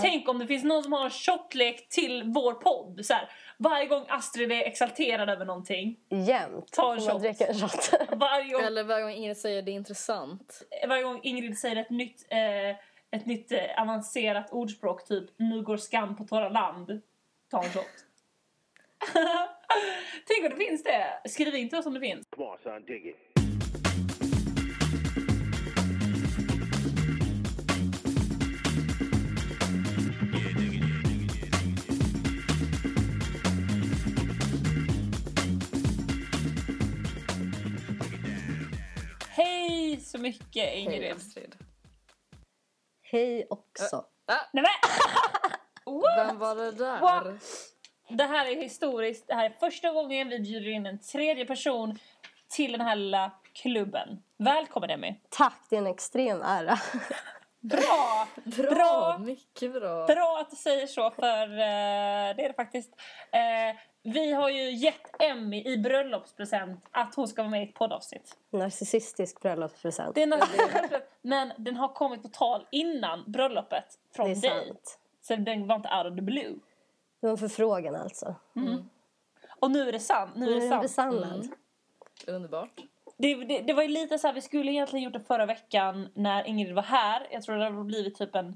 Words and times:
Tänk 0.00 0.28
om 0.28 0.38
det 0.38 0.46
finns 0.46 0.64
någon 0.64 0.82
som 0.82 0.92
har 0.92 1.04
en 1.04 1.10
shotlek 1.10 1.88
till 1.88 2.22
vår 2.34 2.52
podd. 2.54 3.06
Så 3.06 3.14
här, 3.14 3.30
varje 3.58 3.86
gång 3.86 4.04
Astrid 4.08 4.52
är 4.52 4.62
exalterad 4.62 5.30
över 5.30 5.44
någonting. 5.44 5.96
Jämt 6.08 6.72
Ta 6.72 6.94
en 6.94 7.00
shot. 7.00 7.22
dricka 7.22 7.46
en 7.46 7.54
shot. 7.54 7.90
Varje 8.12 8.52
gång, 8.52 8.62
Eller 8.62 8.84
varje 8.84 9.02
gång 9.02 9.12
Ingrid 9.12 9.36
säger 9.36 9.62
det 9.62 9.70
är 9.70 9.72
intressant. 9.74 10.62
varje 10.88 11.02
gång 11.02 11.20
Ingrid 11.22 11.58
säger 11.58 11.76
ett 11.76 11.90
nytt, 11.90 12.26
eh, 12.30 12.70
ett 13.18 13.26
nytt 13.26 13.52
eh, 13.52 13.82
avancerat 13.82 14.52
ordspråk, 14.52 15.06
typ 15.08 15.30
nu 15.36 15.62
går 15.62 15.76
skam 15.76 16.16
på 16.16 16.24
torra 16.24 16.48
land. 16.48 17.02
Ta 17.50 17.62
en 17.64 17.70
shot. 17.70 17.84
Tänk 20.26 20.44
om 20.52 20.58
det 20.58 20.64
finns 20.66 20.82
det. 20.82 21.20
Skriv 21.28 21.54
in 21.54 21.68
till 21.68 21.78
oss 21.78 21.86
om 21.86 21.94
det 21.94 22.00
finns. 22.00 22.26
Come 22.30 22.46
on, 22.48 22.58
son, 22.62 22.84
dig 22.84 23.08
it. 23.08 23.16
Så 40.14 40.20
mycket 40.20 40.62
Hej 40.62 40.78
Ingrid. 40.78 41.12
Astrid. 41.12 41.54
Hej 43.02 43.46
också. 43.50 43.96
Ah, 44.26 44.40
Nej, 44.52 44.64
men, 45.84 45.96
vem 46.26 46.38
var 46.38 46.54
det 46.54 46.72
där? 46.72 47.00
What? 47.00 47.26
Det 48.08 48.24
här 48.24 48.46
är 48.46 48.62
historiskt. 48.62 49.26
Det 49.26 49.34
här 49.34 49.44
är 49.44 49.50
första 49.50 49.92
gången 49.92 50.28
vi 50.28 50.40
bjuder 50.40 50.70
in 50.70 50.86
en 50.86 50.98
tredje 50.98 51.46
person 51.46 51.98
till 52.48 52.72
den 52.72 52.80
här 52.80 52.96
lilla 52.96 53.32
klubben. 53.52 54.22
Välkommen 54.36 54.90
Emmy. 54.90 55.14
Tack, 55.28 55.66
det 55.70 55.76
är 55.76 55.80
en 55.80 55.86
extrem 55.86 56.42
ära. 56.42 56.78
Bra! 57.64 58.28
Bra, 58.44 58.70
Bra. 58.70 59.18
mycket 59.18 59.72
bra. 59.72 60.06
Bra 60.06 60.38
att 60.40 60.50
du 60.50 60.56
säger 60.56 60.86
så 60.86 61.10
för 61.10 61.42
eh, 61.42 62.36
det 62.36 62.44
är 62.44 62.48
det 62.48 62.54
faktiskt. 62.54 62.90
Eh, 63.32 63.76
vi 64.02 64.32
har 64.32 64.48
ju 64.50 64.70
gett 64.70 65.22
Emmy 65.22 65.64
i 65.64 65.78
bröllopspresent 65.78 66.84
att 66.90 67.14
hon 67.14 67.28
ska 67.28 67.42
vara 67.42 67.50
med 67.50 67.60
i 67.62 67.68
ett 67.68 67.74
poddavsnitt. 67.74 68.36
Narcissistisk 68.50 69.40
bröllopspresent. 69.42 70.14
Det 70.14 70.22
är 70.22 70.26
något, 70.26 71.02
men 71.22 71.52
den 71.56 71.76
har 71.76 71.88
kommit 71.88 72.22
på 72.22 72.28
tal 72.28 72.66
innan 72.70 73.24
bröllopet 73.26 73.98
från 74.16 74.26
Det 74.26 74.32
är 74.32 74.40
dig. 74.54 74.66
sant. 74.66 74.98
Så 75.22 75.36
den 75.36 75.66
var 75.66 75.76
inte 75.76 75.88
out 75.88 76.06
of 76.12 76.14
the 76.16 76.22
blue. 76.22 76.54
Det 77.20 77.26
var 77.26 77.30
en 77.30 77.38
förfrågan 77.38 77.94
alltså. 77.94 78.34
Och 79.60 79.70
nu 79.70 79.88
är 79.88 79.92
det 79.92 80.00
sant. 80.00 80.30
Nu 80.36 80.46
är 80.46 80.50
Nu 80.50 80.54
det 80.54 80.56
är 80.56 80.60
den 80.60 80.68
sant. 80.70 80.82
besannad. 80.82 81.48
Underbart. 82.26 82.80
Det, 83.24 83.34
det, 83.44 83.60
det 83.60 83.72
var 83.72 83.82
ju 83.82 83.88
lite 83.88 84.18
så 84.18 84.26
här, 84.26 84.34
vi 84.34 84.40
skulle 84.40 84.72
egentligen 84.72 85.04
gjort 85.04 85.12
det 85.12 85.20
förra 85.20 85.46
veckan 85.46 86.08
när 86.14 86.44
Ingrid 86.48 86.74
var 86.74 86.82
här. 86.82 87.26
Jag 87.30 87.42
tror 87.42 87.56
det 87.56 87.64
har 87.64 87.84
blivit 87.84 88.14
typ 88.18 88.34
en... 88.34 88.46
Eh, 88.48 88.52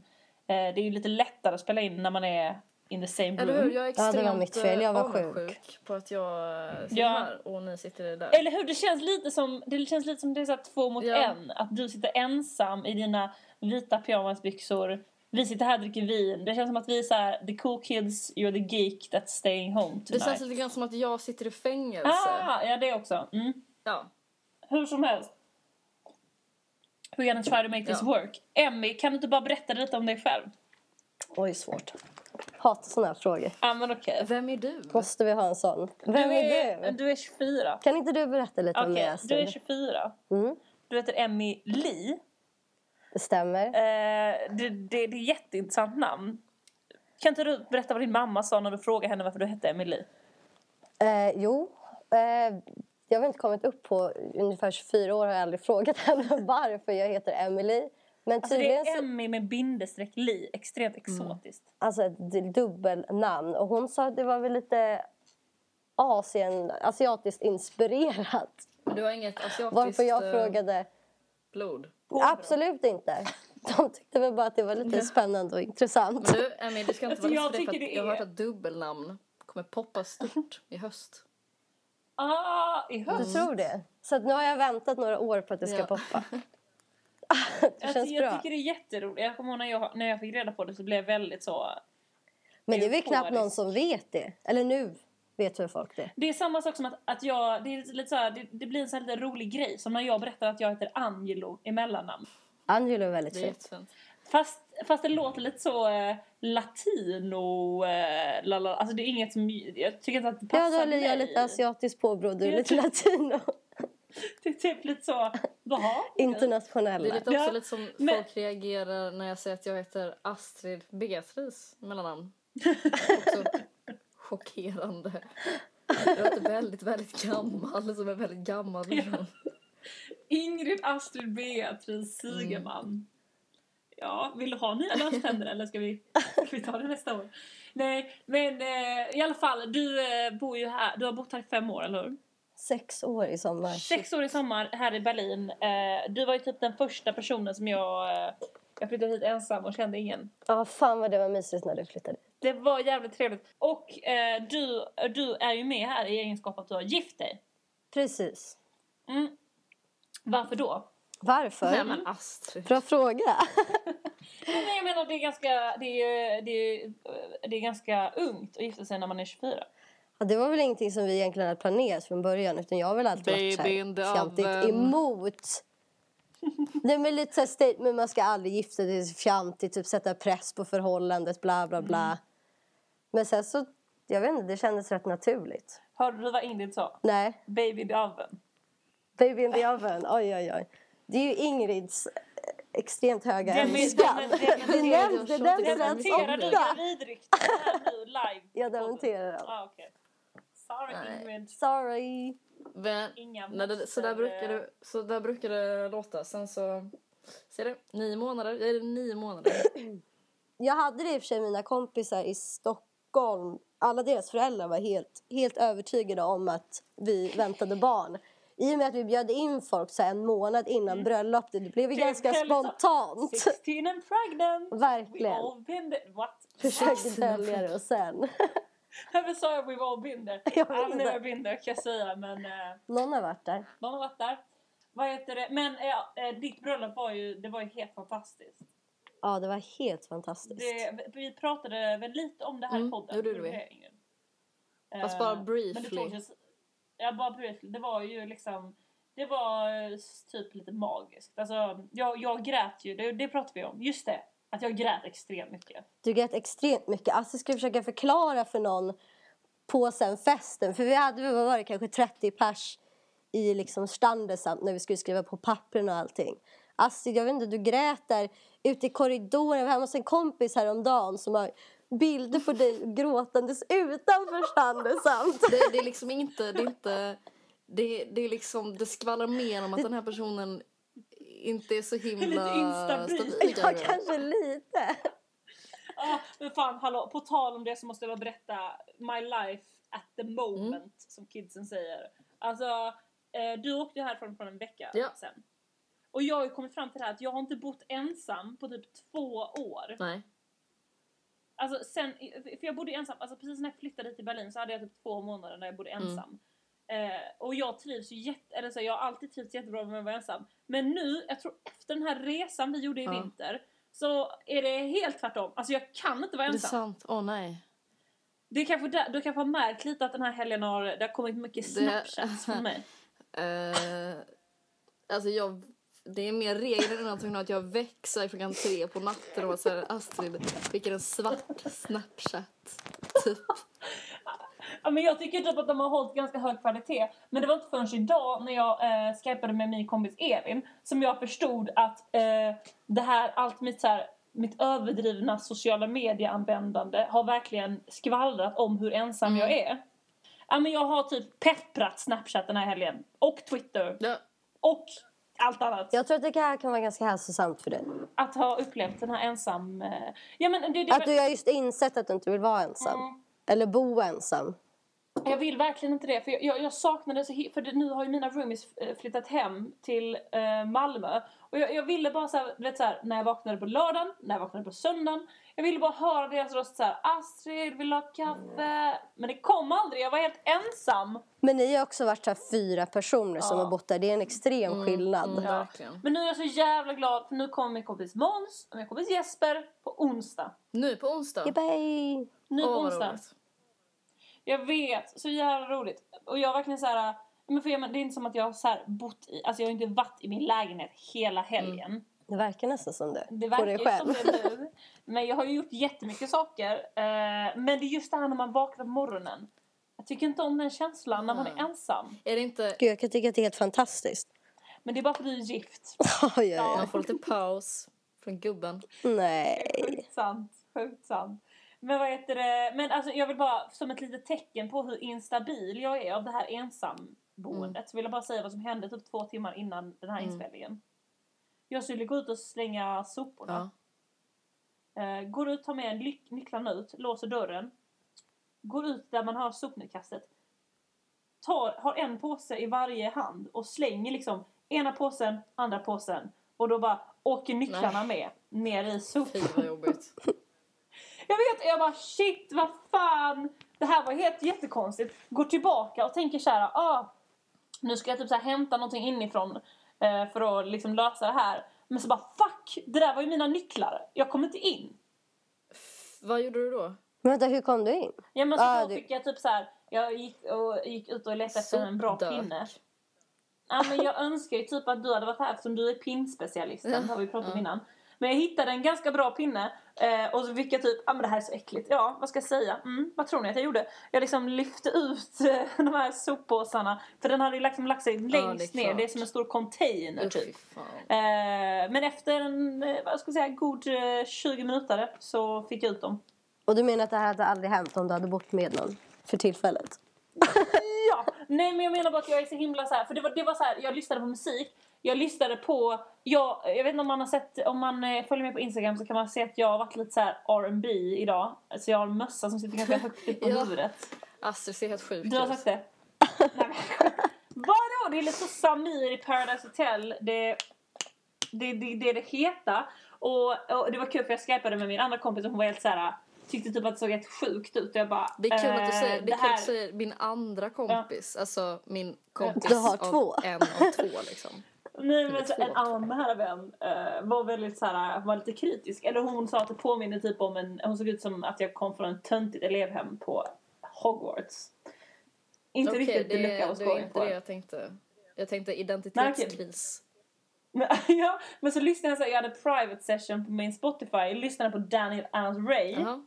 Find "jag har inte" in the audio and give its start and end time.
53.08-53.38, 297.20-297.56, 399.62-399.86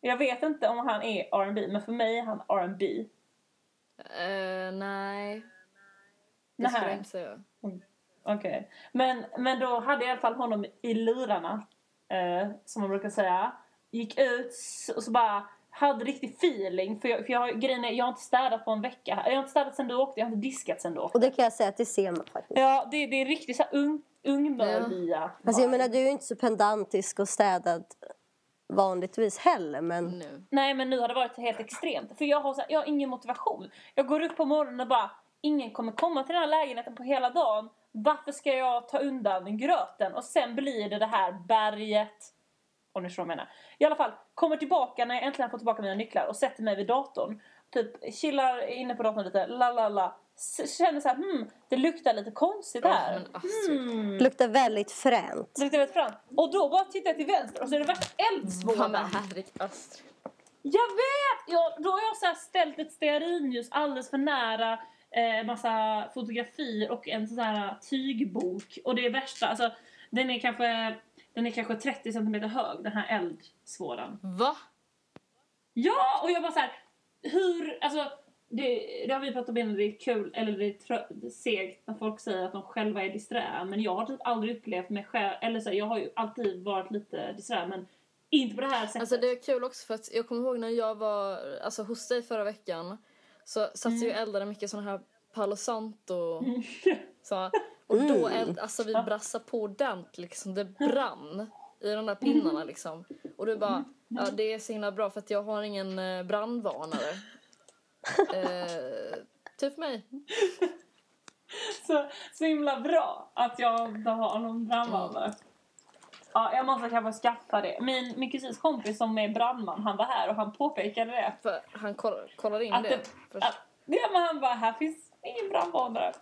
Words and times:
Jag 0.00 0.16
vet 0.16 0.42
inte 0.42 0.68
om 0.68 0.78
han 0.78 1.02
är 1.02 1.22
R&B 1.32 1.68
men 1.68 1.82
för 1.82 1.92
mig 1.92 2.18
är 2.18 2.22
han 2.22 2.42
R&B. 2.48 3.06
Eh, 3.98 4.72
nej. 4.72 5.42
Det 6.58 6.62
Nähä. 6.62 6.72
skulle 6.74 6.90
jag 6.90 6.98
inte 6.98 7.10
säga. 7.10 7.38
Okej. 8.22 8.70
Men, 8.92 9.24
men 9.38 9.58
då 9.60 9.80
hade 9.80 10.02
jag 10.04 10.08
i 10.08 10.10
alla 10.10 10.20
fall 10.20 10.34
honom 10.34 10.64
i 10.82 10.94
lurarna. 10.94 11.66
Eh, 12.08 12.48
som 12.64 12.82
man 12.82 12.88
brukar 12.90 13.10
säga. 13.10 13.52
Gick 13.90 14.18
ut 14.18 14.52
och 14.96 15.02
så 15.02 15.10
bara 15.10 15.48
hade 15.70 16.04
riktig 16.04 16.30
feeling. 16.34 17.00
För, 17.00 17.08
jag, 17.08 17.26
för 17.26 17.32
jag, 17.32 17.40
har- 17.40 17.52
grejen 17.52 17.84
är, 17.84 17.90
jag 17.90 18.04
har 18.04 18.08
inte 18.08 18.22
städat 18.22 18.64
på 18.64 18.70
en 18.70 18.80
vecka. 18.80 19.22
Jag 19.26 19.32
har 19.32 19.38
inte 19.38 19.50
städat 19.50 19.74
sen 19.76 19.88
du 19.88 19.94
åkte, 19.94 20.20
jag 20.20 20.26
har 20.26 20.32
inte 20.32 20.46
diskat 20.48 20.80
sen 20.80 20.94
du 20.94 21.00
åkte. 21.00 21.18
Och 21.18 21.20
det 21.22 21.30
kan 21.30 21.42
jag 21.42 21.52
säga 21.52 21.68
att 21.68 21.76
det 21.76 21.84
ser 21.84 22.12
man 22.12 22.24
faktiskt. 22.32 22.58
Ja, 22.60 22.88
det, 22.90 23.06
det 23.06 23.16
är 23.20 23.24
riktigt 23.26 23.56
så 23.56 23.62
här 23.62 23.74
ung, 23.78 24.02
ungmördiga. 24.24 25.30
Alltså 25.44 25.62
jag 25.62 25.70
menar 25.70 25.88
du 25.88 25.98
är 25.98 26.02
ju 26.02 26.10
inte 26.10 26.24
så 26.24 26.36
pedantisk 26.36 27.18
och 27.18 27.28
städad 27.28 27.84
vanligtvis 28.68 29.38
heller 29.38 29.80
men 29.80 30.18
Nu. 30.18 30.42
Nej 30.50 30.74
men 30.74 30.90
nu 30.90 30.98
har 30.98 31.08
det 31.08 31.14
varit 31.14 31.36
helt 31.36 31.60
extremt. 31.60 32.18
För 32.18 32.24
jag 32.24 32.40
har, 32.40 32.54
så 32.54 32.60
här, 32.60 32.66
jag 32.72 32.80
har 32.80 32.86
ingen 32.86 33.10
motivation. 33.10 33.70
Jag 33.94 34.06
går 34.06 34.20
upp 34.20 34.36
på 34.36 34.44
morgonen 34.44 34.80
och 34.80 34.88
bara 34.88 35.10
ingen 35.40 35.70
kommer 35.70 35.92
komma 35.92 36.22
till 36.22 36.34
den 36.34 36.42
här 36.42 36.48
lägenheten 36.48 36.94
på 36.94 37.02
hela 37.02 37.30
dagen. 37.30 37.68
Varför 37.92 38.32
ska 38.32 38.54
jag 38.54 38.88
ta 38.88 38.98
undan 38.98 39.58
gröten? 39.58 40.14
Och 40.14 40.24
sen 40.24 40.54
blir 40.54 40.90
det 40.90 40.98
det 40.98 41.06
här 41.06 41.32
berget. 41.32 42.34
Om 42.92 43.02
ni 43.02 43.08
förstår 43.08 43.22
vad 43.22 43.30
jag 43.30 43.36
menar. 43.36 43.52
I 43.78 43.84
alla 43.84 43.96
fall, 43.96 44.12
kommer 44.34 44.56
tillbaka 44.56 45.04
när 45.04 45.14
jag 45.14 45.24
äntligen 45.24 45.50
får 45.50 45.58
tillbaka 45.58 45.82
mina 45.82 45.94
nycklar 45.94 46.26
och 46.26 46.36
sätter 46.36 46.62
mig 46.62 46.76
vid 46.76 46.86
datorn. 46.86 47.40
Typ 47.70 48.14
chillar 48.14 48.66
inne 48.66 48.94
på 48.94 49.02
datorn 49.02 49.24
lite, 49.24 49.46
la 49.46 49.72
la 49.72 49.88
la. 49.88 50.16
Känner 50.78 51.00
så 51.00 51.08
här, 51.08 51.16
hmm, 51.16 51.50
det 51.68 51.76
luktar 51.76 52.14
lite 52.14 52.30
konstigt 52.30 52.84
här. 52.84 53.26
Hmm. 53.68 54.16
luktar 54.16 54.48
väldigt 54.48 54.92
fränt. 54.92 55.54
Det 55.54 55.64
luktar 55.64 55.78
väldigt 55.78 55.94
fram. 55.94 56.12
Och 56.36 56.52
då 56.52 56.68
bara 56.68 56.84
tittar 56.84 57.10
jag 57.10 57.16
till 57.16 57.26
vänster 57.26 57.62
och 57.62 57.68
så 57.68 57.74
är 57.74 57.78
det 57.78 57.84
värsta 57.84 58.06
Ja, 58.16 58.24
men 58.30 58.40
eldsvådan. 58.40 58.94
Astrid. 58.94 59.46
Jag 60.62 60.88
vet! 60.88 61.44
Ja, 61.46 61.76
då 61.78 61.90
har 61.90 62.00
jag 62.00 62.16
så 62.16 62.26
här 62.26 62.34
ställt 62.34 62.78
ett 62.78 62.92
stearinljus 62.92 63.68
alldeles 63.70 64.10
för 64.10 64.18
nära 64.18 64.78
eh, 65.10 65.46
massa 65.46 66.04
fotografier 66.14 66.90
och 66.90 67.08
en 67.08 67.28
sån 67.28 67.38
här 67.38 67.74
tygbok. 67.90 68.78
Och 68.84 68.94
det 68.94 69.06
är 69.06 69.10
värsta, 69.10 69.48
alltså 69.48 69.70
den 70.10 70.30
är 70.30 70.38
kanske, 70.38 70.96
den 71.34 71.46
är 71.46 71.50
kanske 71.50 71.74
30 71.74 72.12
cm 72.12 72.34
hög, 72.34 72.82
den 72.82 72.92
här 72.92 73.18
eldsvådan. 73.18 74.18
Va? 74.22 74.56
Ja! 75.74 76.20
Och 76.22 76.30
jag 76.30 76.42
bara 76.42 76.52
så 76.52 76.58
här, 76.58 76.72
hur, 77.22 77.78
alltså 77.80 78.12
det, 78.48 79.04
det 79.06 79.12
har 79.12 79.20
vi 79.20 79.32
pratat 79.32 79.48
om 79.48 79.56
innan, 79.56 79.74
det 79.74 79.82
är 79.82 79.98
kul, 79.98 80.30
eller 80.34 80.52
det 80.52 80.64
är, 80.64 80.72
trö, 80.72 81.30
segt 81.30 81.86
när 81.86 81.94
folk 81.94 82.20
säger 82.20 82.44
att 82.44 82.52
de 82.52 82.62
själva 82.62 83.04
är 83.04 83.12
disträ. 83.12 83.64
Men 83.64 83.82
jag 83.82 83.94
har 83.94 84.06
typ 84.06 84.20
aldrig 84.24 84.56
upplevt 84.56 84.90
mig 84.90 85.04
själv, 85.04 85.34
eller 85.40 85.60
så 85.60 85.72
jag 85.72 85.86
har 85.86 85.98
ju 85.98 86.10
alltid 86.16 86.64
varit 86.64 86.90
lite 86.90 87.32
disträ 87.32 87.66
men 87.66 87.86
inte 88.30 88.54
på 88.54 88.60
det 88.60 88.66
här 88.66 88.86
sättet. 88.86 89.00
Alltså 89.00 89.16
det 89.16 89.26
är 89.26 89.42
kul 89.42 89.64
också 89.64 89.86
för 89.86 89.94
att 89.94 90.14
jag 90.14 90.28
kommer 90.28 90.42
ihåg 90.42 90.58
när 90.58 90.68
jag 90.68 90.94
var 90.94 91.38
alltså, 91.64 91.82
hos 91.82 92.08
dig 92.08 92.22
förra 92.22 92.44
veckan 92.44 92.98
så 93.48 93.68
satt 93.74 93.92
Mm. 93.92 94.02
ju 94.02 94.10
eldade 94.10 94.44
mycket 94.44 94.70
sån 94.70 94.84
här 94.84 95.00
Palo 95.34 95.56
Santo. 95.56 96.42
Så, 97.22 97.50
och 97.86 97.96
då 97.96 98.26
Mm. 98.28 98.32
eld, 98.32 98.58
alltså 98.58 98.82
vi 98.82 98.92
brassade 98.92 99.44
på 99.44 99.60
ordentligt 99.62 100.18
liksom. 100.18 100.54
Det 100.54 100.64
brann 100.64 101.50
i 101.80 101.90
de 101.90 102.06
där 102.06 102.14
pinnarna 102.14 102.64
liksom. 102.64 103.04
Och 103.38 103.46
du 103.46 103.56
bara, 103.56 103.84
ja 104.08 104.30
det 104.30 104.52
är 104.52 104.58
så 104.58 104.72
himla 104.72 104.92
bra 104.92 105.10
för 105.10 105.18
att 105.18 105.30
jag 105.30 105.42
har 105.42 105.62
ingen 105.62 105.98
eh, 105.98 106.22
brandvarnare. 106.22 107.10
eh, 108.34 109.14
typ 109.58 109.74
för 109.74 109.80
mig. 109.80 110.06
så, 111.86 112.06
så 112.34 112.44
himla 112.44 112.80
bra 112.80 113.30
att 113.34 113.58
jag 113.58 113.88
inte 113.88 114.10
har 114.10 114.38
någon 114.38 114.66
brandvarnare. 114.66 115.34
Ja, 116.38 116.50
jag 116.54 116.66
måste 116.66 116.88
kanske 116.90 117.12
skaffa 117.22 117.60
det. 117.60 117.78
Min, 117.80 118.14
min 118.16 118.30
kusins 118.30 118.58
kompis 118.58 118.98
som 118.98 119.18
är 119.18 119.28
brandman, 119.28 119.82
han 119.82 119.96
var 119.96 120.04
här 120.04 120.28
och 120.28 120.34
han 120.34 120.52
påpekade 120.52 121.10
det. 121.10 121.32
För 121.42 121.60
han 121.72 121.94
koll, 121.94 122.14
kollar 122.36 122.60
in 122.60 122.72
Att 122.72 122.82
det. 122.82 122.88
det, 123.32 123.38
att, 123.38 123.54
ja, 123.84 124.08
men 124.12 124.22
han 124.22 124.40
bara, 124.40 124.54
här 124.54 124.72
finns 124.72 124.96
ingen 125.22 125.50
brandvarnare. 125.50 126.12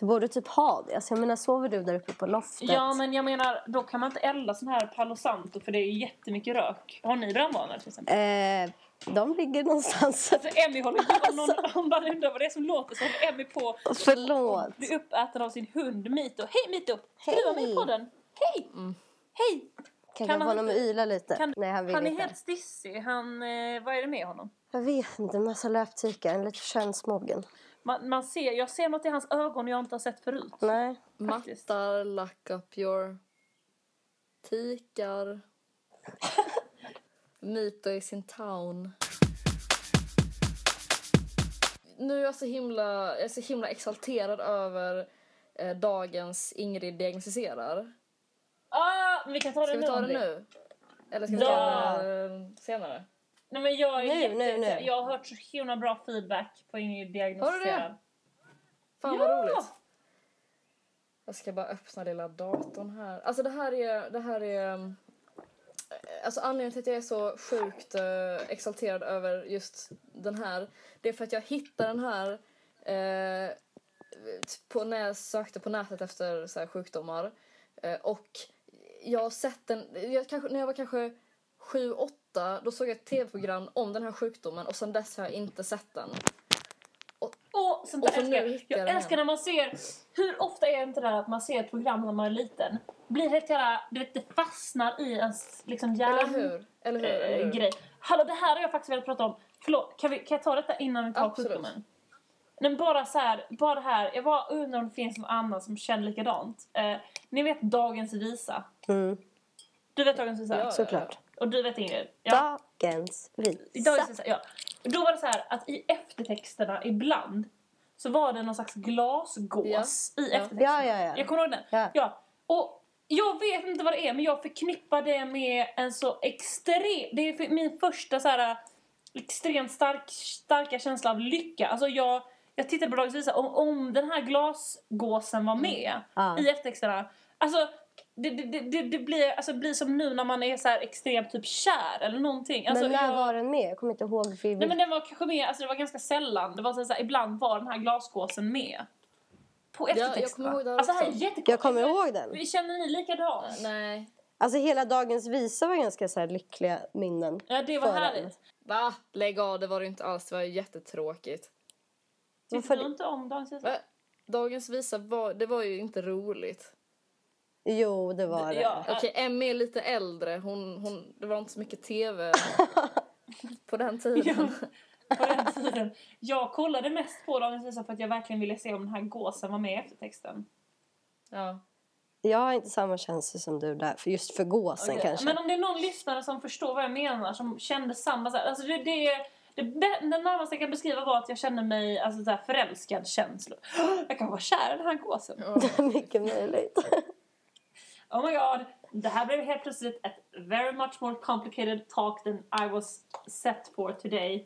Du 0.00 0.06
borde 0.06 0.28
typ 0.28 0.48
ha 0.48 0.84
det. 0.88 0.94
Alltså 0.94 1.14
jag 1.14 1.20
menar 1.20 1.36
sover 1.36 1.68
du 1.68 1.82
där 1.82 1.94
uppe 1.94 2.12
på 2.12 2.26
loftet? 2.26 2.68
Ja, 2.70 2.94
men 2.94 3.12
jag 3.12 3.24
menar, 3.24 3.62
då 3.66 3.82
kan 3.82 4.00
man 4.00 4.10
inte 4.10 4.20
elda 4.20 4.54
sån 4.54 4.68
här 4.68 4.86
Palo 4.86 5.16
Santo 5.16 5.60
för 5.60 5.72
det 5.72 5.78
är 5.78 5.92
jättemycket 5.92 6.56
rök. 6.56 7.00
Har 7.02 7.16
ni 7.16 7.32
brandvarnare 7.32 7.80
till 7.80 7.88
exempel? 7.88 8.14
Eh, 8.14 8.70
de 9.14 9.34
ligger 9.34 9.64
någonstans. 9.64 10.32
Alltså 10.32 10.48
Emmy 10.68 10.82
håller 10.82 11.02
på, 11.02 11.30
om 11.30 11.36
någon 11.36 11.84
om 11.84 11.88
man 11.88 12.04
undrar 12.04 12.30
vad 12.30 12.40
det 12.40 12.44
är 12.46 12.50
som 12.50 12.62
låter 12.64 12.94
så 12.94 13.04
håller 13.04 13.32
Emmy 13.32 13.44
på 13.44 13.76
Förlåt. 14.04 14.76
bli 14.76 14.94
uppäten 14.96 15.42
av 15.42 15.50
sin 15.50 15.66
hund 15.74 16.10
Mito. 16.10 16.42
Hej 16.42 16.78
Mito! 16.80 16.98
Ska 17.20 17.30
du 17.30 17.44
vara 17.44 17.54
med 17.54 17.62
i 17.62 17.66
Hej. 17.66 17.74
podden? 17.74 18.10
Hej! 18.40 18.68
Hej! 19.34 19.72
Kan, 20.16 20.26
Kan 20.26 20.28
jag 20.28 20.40
få 20.42 20.48
han 20.48 20.58
honom 20.58 20.68
att 20.68 20.76
yla 20.80 21.04
lite? 21.04 21.36
Kan, 21.36 21.54
Nej, 21.56 21.70
han 21.70 21.86
vill 21.86 21.94
han 21.94 22.06
är 22.06 22.10
inte. 22.10 22.22
helt 22.22 22.36
stissig. 22.36 23.00
Han, 23.00 23.42
eh, 23.42 23.82
vad 23.82 23.94
är 23.96 24.00
det 24.00 24.06
med 24.08 24.26
honom? 24.26 24.50
Jag 24.70 24.82
vet 24.82 25.18
inte, 25.18 25.36
en 25.36 25.44
massa 25.44 25.68
löptikar, 25.68 26.34
en 26.34 26.44
lite 26.44 26.58
könsmogen. 26.58 27.42
Man, 27.82 28.08
man 28.08 28.22
ser, 28.24 28.52
jag 28.52 28.70
ser 28.70 28.88
något 28.88 29.06
i 29.06 29.08
hans 29.08 29.26
ögon 29.30 29.68
jag 29.68 29.80
inte 29.80 29.94
har 29.94 30.00
sett 30.00 30.20
förut. 30.20 30.52
Nej. 30.60 31.00
faktiskt. 31.30 31.68
Mattar, 31.68 32.04
lack 32.04 32.50
up 32.50 32.78
your 32.78 33.18
tikar. 34.50 35.40
Mito 37.40 37.90
i 37.90 38.00
sin 38.00 38.22
town. 38.22 38.92
Nu 41.98 42.18
är 42.18 42.22
jag 42.24 42.34
så 42.34 42.44
himla, 42.44 42.82
jag 43.14 43.20
är 43.22 43.28
så 43.28 43.40
himla 43.40 43.68
exalterad 43.68 44.40
över 44.40 45.08
eh, 45.54 45.76
dagens 45.76 46.52
Ingrid 46.52 46.98
diagnostiserar. 46.98 47.92
Ah, 48.68 49.13
vi 49.32 49.40
kan 49.40 49.52
ta 49.52 49.60
det 49.60 49.66
Ska 49.66 49.74
nu. 49.76 49.80
vi 49.80 49.86
ta 49.86 50.00
det 50.00 50.06
nu? 50.12 50.44
Eller 51.10 51.26
ska 51.26 51.36
vi 51.36 51.42
ta 51.44 52.02
det 52.02 52.24
eh, 52.24 52.56
senare? 52.60 53.04
Nej, 53.48 53.62
men 53.62 53.76
jag, 53.76 54.04
är 54.04 54.08
Nu, 54.14 54.20
jätte, 54.20 54.34
nu, 54.34 54.58
nu. 54.58 54.66
jag 54.86 55.02
har 55.02 55.10
hört 55.12 55.26
så 55.26 55.34
himla 55.52 55.76
bra 55.76 56.02
feedback 56.06 56.64
på 56.70 56.78
Ingrid 56.78 57.12
diagnostiserad. 57.12 57.94
Fan 59.00 59.14
Ja! 59.14 59.18
vad 59.18 59.44
roligt. 59.44 59.66
Jag 61.26 61.34
ska 61.34 61.52
bara 61.52 61.66
öppna 61.66 62.04
lilla 62.04 62.28
datorn 62.28 62.90
här. 62.90 63.20
Alltså 63.20 63.42
det 63.42 63.50
här 63.50 63.72
är, 63.74 64.10
det 64.10 64.20
här 64.20 64.40
är... 64.42 64.72
um, 64.74 64.96
Alltså 66.24 66.40
anledningen 66.40 66.72
till 66.72 66.80
att 66.80 66.86
jag 66.86 66.96
är 66.96 67.00
så 67.00 67.36
sjukt 67.36 67.94
eh, 67.94 68.50
exalterad 68.50 69.02
över 69.02 69.44
just 69.44 69.88
den 70.02 70.34
här, 70.34 70.68
det 71.00 71.08
är 71.08 71.12
för 71.12 71.24
att 71.24 71.32
jag 71.32 71.40
hittade 71.40 71.88
den 71.88 71.98
här 72.00 72.32
eh, 72.82 73.50
på, 74.68 74.84
när 74.84 74.98
jag 75.06 75.16
sökte 75.16 75.60
på 75.60 75.70
nätet 75.70 76.00
efter 76.00 76.46
så 76.46 76.58
här, 76.60 76.66
sjukdomar. 76.66 77.32
Eh, 77.82 78.00
och 78.00 78.26
jag 79.04 79.20
har 79.20 79.30
sett 79.30 79.66
den, 79.66 80.12
jag, 80.12 80.28
kanske, 80.28 80.48
när 80.48 80.60
jag 80.60 80.66
var 80.66 80.72
kanske 80.72 81.10
sju, 81.58 81.92
åtta, 81.92 82.60
då 82.60 82.70
såg 82.70 82.88
jag 82.88 82.96
ett 82.96 83.04
tv-program 83.04 83.68
om 83.72 83.92
den 83.92 84.02
här 84.02 84.12
sjukdomen 84.12 84.66
och 84.66 84.76
sen 84.76 84.92
dess 84.92 85.16
har 85.16 85.24
jag 85.24 85.32
inte 85.32 85.64
sett 85.64 85.94
den. 85.94 86.10
Och 87.52 87.88
sånt 87.88 88.04
Och 88.04 88.10
där 88.10 88.22
så 88.22 88.28
nu 88.28 88.36
älskar 88.36 88.66
jag. 88.68 88.78
jag 88.78 88.88
Jag 88.88 88.96
älskar 88.96 89.16
när 89.16 89.24
man 89.24 89.38
ser, 89.38 89.72
hur 90.12 90.42
ofta 90.42 90.66
är 90.66 90.76
det 90.76 90.82
inte 90.82 91.00
det 91.00 91.08
där 91.08 91.18
att 91.20 91.28
man 91.28 91.40
ser 91.40 91.60
ett 91.60 91.70
program 91.70 92.00
när 92.00 92.12
man 92.12 92.26
är 92.26 92.30
liten? 92.30 92.78
Blir 93.08 93.28
helt 93.28 93.50
jävla, 93.50 93.80
du 93.90 94.00
vet 94.00 94.14
det 94.14 94.34
fastnar 94.34 95.00
i 95.00 95.12
ens 95.12 95.62
liksom 95.66 95.90
Eller 95.90 96.00
hjärn... 96.00 96.34
hur? 96.34 96.66
Eller 96.80 97.00
hur? 97.00 97.08
Eller 97.08 97.38
eh, 97.38 97.44
hur? 97.44 97.52
grej. 97.52 97.70
Hallå 97.98 98.24
det 98.24 98.32
här 98.32 98.54
har 98.54 98.62
jag 98.62 98.70
faktiskt 98.70 98.90
velat 98.90 99.04
prata 99.04 99.24
om. 99.24 99.36
Förlåt, 99.64 99.96
kan, 100.00 100.10
vi, 100.10 100.18
kan 100.18 100.36
jag 100.36 100.42
ta 100.42 100.54
detta 100.54 100.76
innan 100.76 101.04
vi 101.04 101.12
tar 101.12 101.26
Absolut. 101.26 101.50
sjukdomen? 101.50 101.84
Men 102.64 102.76
bara 102.76 103.04
så 103.04 103.18
här, 103.18 103.46
bara 103.50 103.80
här, 103.80 104.10
jag 104.14 104.24
bara 104.24 104.46
undrar 104.46 104.78
om 104.78 104.88
det 104.88 104.94
finns 104.94 105.18
någon 105.18 105.30
annan 105.30 105.60
som 105.60 105.76
känner 105.76 106.02
likadant. 106.02 106.68
Eh, 106.72 106.96
ni 107.28 107.42
vet 107.42 107.60
Dagens 107.60 108.12
Visa? 108.12 108.64
Mm. 108.88 109.16
Du 109.94 110.04
vet 110.04 110.16
Dagens 110.16 110.40
Visa? 110.40 110.58
Ja. 110.58 110.70
Såklart. 110.70 111.18
Och 111.36 111.48
du 111.48 111.62
vet 111.62 111.78
Ingrid? 111.78 112.06
Ja. 112.22 112.58
Dagens 112.80 113.30
I 113.36 113.58
visa. 113.72 113.90
Dagens 113.90 114.10
Visa, 114.10 114.22
ja. 114.26 114.40
Då 114.82 115.00
var 115.00 115.12
det 115.12 115.18
så 115.18 115.26
här 115.26 115.44
att 115.48 115.68
i 115.68 115.84
eftertexterna 115.88 116.84
ibland 116.84 117.48
så 117.96 118.10
var 118.10 118.32
det 118.32 118.42
någon 118.42 118.54
slags 118.54 118.74
glasgås 118.74 120.12
i 120.16 120.20
Ja. 120.20 120.36
eftertexten. 120.38 120.58
Ja, 120.58 120.84
ja, 120.84 121.00
ja. 121.00 121.14
Jag 121.16 121.26
kommer 121.26 121.42
ihåg 121.42 121.50
den. 121.50 121.62
Ja. 121.70 121.90
Ja. 121.94 122.22
Och 122.46 122.84
jag 123.08 123.40
vet 123.40 123.66
inte 123.66 123.84
vad 123.84 123.92
det 123.92 124.08
är, 124.08 124.12
men 124.14 124.24
jag 124.24 124.42
förknippar 124.42 125.02
det 125.02 125.24
med 125.24 125.66
en 125.76 125.92
så 125.92 126.18
extrem... 126.22 127.08
Det 127.12 127.28
är 127.28 127.48
min 127.48 127.78
första 127.78 128.20
så 128.20 128.28
här 128.28 128.56
extremt 129.14 129.72
stark, 129.72 130.10
starka 130.10 130.78
känsla 130.78 131.10
av 131.10 131.20
lycka. 131.20 131.68
Alltså 131.68 131.88
jag, 131.88 132.22
jag 132.54 132.68
tittade 132.68 132.90
på 132.90 132.96
Dagens 132.96 133.14
Visa, 133.14 133.34
om, 133.34 133.46
om 133.46 133.92
den 133.92 134.10
här 134.10 134.20
glasgåsen 134.20 135.46
var 135.46 135.54
med 135.56 136.00
Ja. 136.14 136.38
i 136.38 136.48
eftertexterna. 136.48 137.10
Alltså, 137.38 137.68
det, 138.14 138.30
det, 138.30 138.60
det, 138.60 138.82
det, 138.82 138.98
blir, 138.98 139.30
alltså, 139.30 139.52
det 139.52 139.58
blir 139.58 139.74
som 139.74 139.96
nu 139.96 140.14
när 140.14 140.24
man 140.24 140.42
är 140.42 140.56
så 140.56 140.68
här 140.68 140.80
extremt 140.80 141.30
typ 141.30 141.46
kär 141.46 142.00
eller 142.00 142.18
någonting. 142.18 142.66
Alltså, 142.66 142.84
men 142.84 142.92
när 142.92 143.08
jag, 143.08 143.16
var 143.16 143.34
den 143.34 143.50
med? 143.50 143.70
Jag 143.70 143.76
kommer 143.76 143.92
inte 143.92 144.04
ihåg. 144.04 144.38
För 144.38 144.48
Nej 144.48 144.68
men 144.68 144.78
den 144.78 144.90
var 144.90 145.00
kanske 145.00 145.26
med, 145.26 145.48
alltså 145.48 145.62
det 145.62 145.66
var 145.68 145.74
ganska 145.74 145.98
sällan. 145.98 146.56
Det 146.56 146.62
var 146.62 146.72
så, 146.72 146.84
så 146.84 146.92
här, 146.92 147.00
ibland 147.00 147.40
var 147.40 147.58
den 147.58 147.68
här 147.68 147.78
glasgåsen 147.78 148.52
med. 148.52 148.86
På 149.72 149.88
jag 149.88 149.98
eftertexterna. 149.98 150.50
kommer 150.50 150.60
ihåg 150.60 150.68
här 150.68 150.76
Alltså 150.78 150.92
här 150.92 151.02
också. 151.02 151.12
jättekonstigt. 151.12 151.48
Jag 151.48 151.60
kommer 151.60 151.80
ihåg 151.88 152.14
den. 152.14 152.32
Vi 152.32 152.46
Känner 152.46 152.78
ni 152.78 152.88
likadant? 152.88 153.60
Nej. 153.62 154.10
Alltså 154.38 154.58
hela 154.58 154.84
dagens 154.84 155.26
visa 155.28 155.66
var 155.66 155.76
ganska 155.76 156.08
så 156.08 156.20
här 156.20 156.26
lyckliga 156.28 156.78
minnen. 156.94 157.40
Ja, 157.46 157.62
det 157.62 157.78
var 157.78 157.92
härligt. 157.92 158.22
den. 158.22 158.32
Va? 158.76 158.94
Lägg 159.12 159.38
av, 159.40 159.60
det 159.60 159.66
var 159.66 159.80
det 159.80 159.86
inte 159.86 160.04
alls. 160.04 160.24
Det 160.28 160.34
var 160.34 160.42
jättetråkigt. 160.42 161.50
Tyckte 162.50 162.68
Varför- 162.68 162.84
du 162.84 162.90
inte 162.90 163.04
om 163.04 163.28
Dagens 163.28 163.52
Visa? 163.52 163.68
Va? 163.70 163.76
Dagens 164.26 164.68
visa 164.70 164.98
var, 164.98 165.34
det 165.34 165.46
var 165.46 165.62
ju 165.62 165.78
inte 165.78 166.02
roligt. 166.02 166.72
Jo, 167.64 168.12
det 168.12 168.26
var 168.26 168.54
det. 168.54 168.60
Ja. 168.60 168.84
Okej, 168.88 169.12
Emmy 169.14 169.48
är 169.50 169.54
lite 169.54 169.80
äldre. 169.80 170.36
Hon, 170.38 170.78
hon, 170.78 171.14
det 171.20 171.26
var 171.26 171.38
inte 171.38 171.52
så 171.52 171.58
mycket 171.58 171.82
tv 171.82 172.32
på 173.66 173.76
den 173.76 173.98
tiden. 173.98 174.52
På 175.18 175.26
den 175.26 175.52
tiden. 175.52 175.90
Jag 176.20 176.52
kollade 176.52 176.90
mest 176.90 177.26
på 177.26 177.38
Dagens 177.38 177.66
Visa 177.66 177.84
för 177.84 177.92
att 177.92 177.98
jag 177.98 178.08
verkligen 178.08 178.40
ville 178.40 178.56
se 178.58 178.74
om 178.74 178.80
den 178.80 178.94
här 178.94 179.00
gåsen 179.02 179.50
var 179.52 179.58
med 179.58 179.72
i 179.72 179.76
eftertexten. 179.76 180.46
Ja. 181.30 181.60
Jag 182.20 182.38
har 182.38 182.52
inte 182.52 182.68
samma 182.70 182.98
känsla 182.98 183.40
som 183.40 183.58
du 183.58 183.74
där, 183.74 183.94
för 183.98 184.10
just 184.10 184.36
för 184.36 184.44
gåsen 184.44 184.94
Okej, 184.94 185.02
kanske. 185.08 185.26
Men 185.26 185.38
om 185.38 185.48
det 185.48 185.54
är 185.54 185.58
någon 185.58 185.80
lyssnare 185.80 186.22
som 186.22 186.40
förstår 186.40 186.74
vad 186.74 186.84
jag 186.84 186.90
menar, 186.90 187.32
som 187.32 187.58
kände 187.58 187.94
samma... 187.94 188.30
så 188.30 188.36
här- 188.36 188.46
Alltså 188.48 188.66
det, 188.66 188.76
det, 188.76 189.06
är- 189.06 189.26
det, 189.54 189.62
det, 189.62 189.98
det 190.00 190.06
närmaste 190.18 190.54
jag 190.54 190.60
kan 190.60 190.70
beskriva 190.70 191.04
var 191.04 191.18
att 191.18 191.28
jag 191.28 191.38
kände 191.38 191.62
mig 191.62 191.98
alltså, 191.98 192.24
så 192.24 192.30
här, 192.30 192.42
förälskad 192.46 193.06
känsla. 193.06 193.56
Jag 194.08 194.18
kan 194.18 194.28
vara 194.28 194.40
kär 194.40 194.74
i 194.74 194.78
den 194.78 194.86
här 194.86 194.94
gåsen. 194.94 195.42
Mycket 195.94 196.22
möjligt. 196.22 196.78
Oh 198.10 198.26
my 198.26 198.32
god. 198.32 198.64
Det 199.02 199.08
här 199.08 199.26
blev 199.26 199.40
helt 199.40 199.62
plötsligt 199.62 200.00
ett 200.06 200.46
very 200.48 200.72
much 200.72 201.00
more 201.00 201.14
complicated 201.14 201.88
talk 201.88 202.24
than 202.24 202.34
I 202.34 202.68
was 202.72 203.00
set 203.26 203.72
for 203.76 203.92
today. 203.92 204.44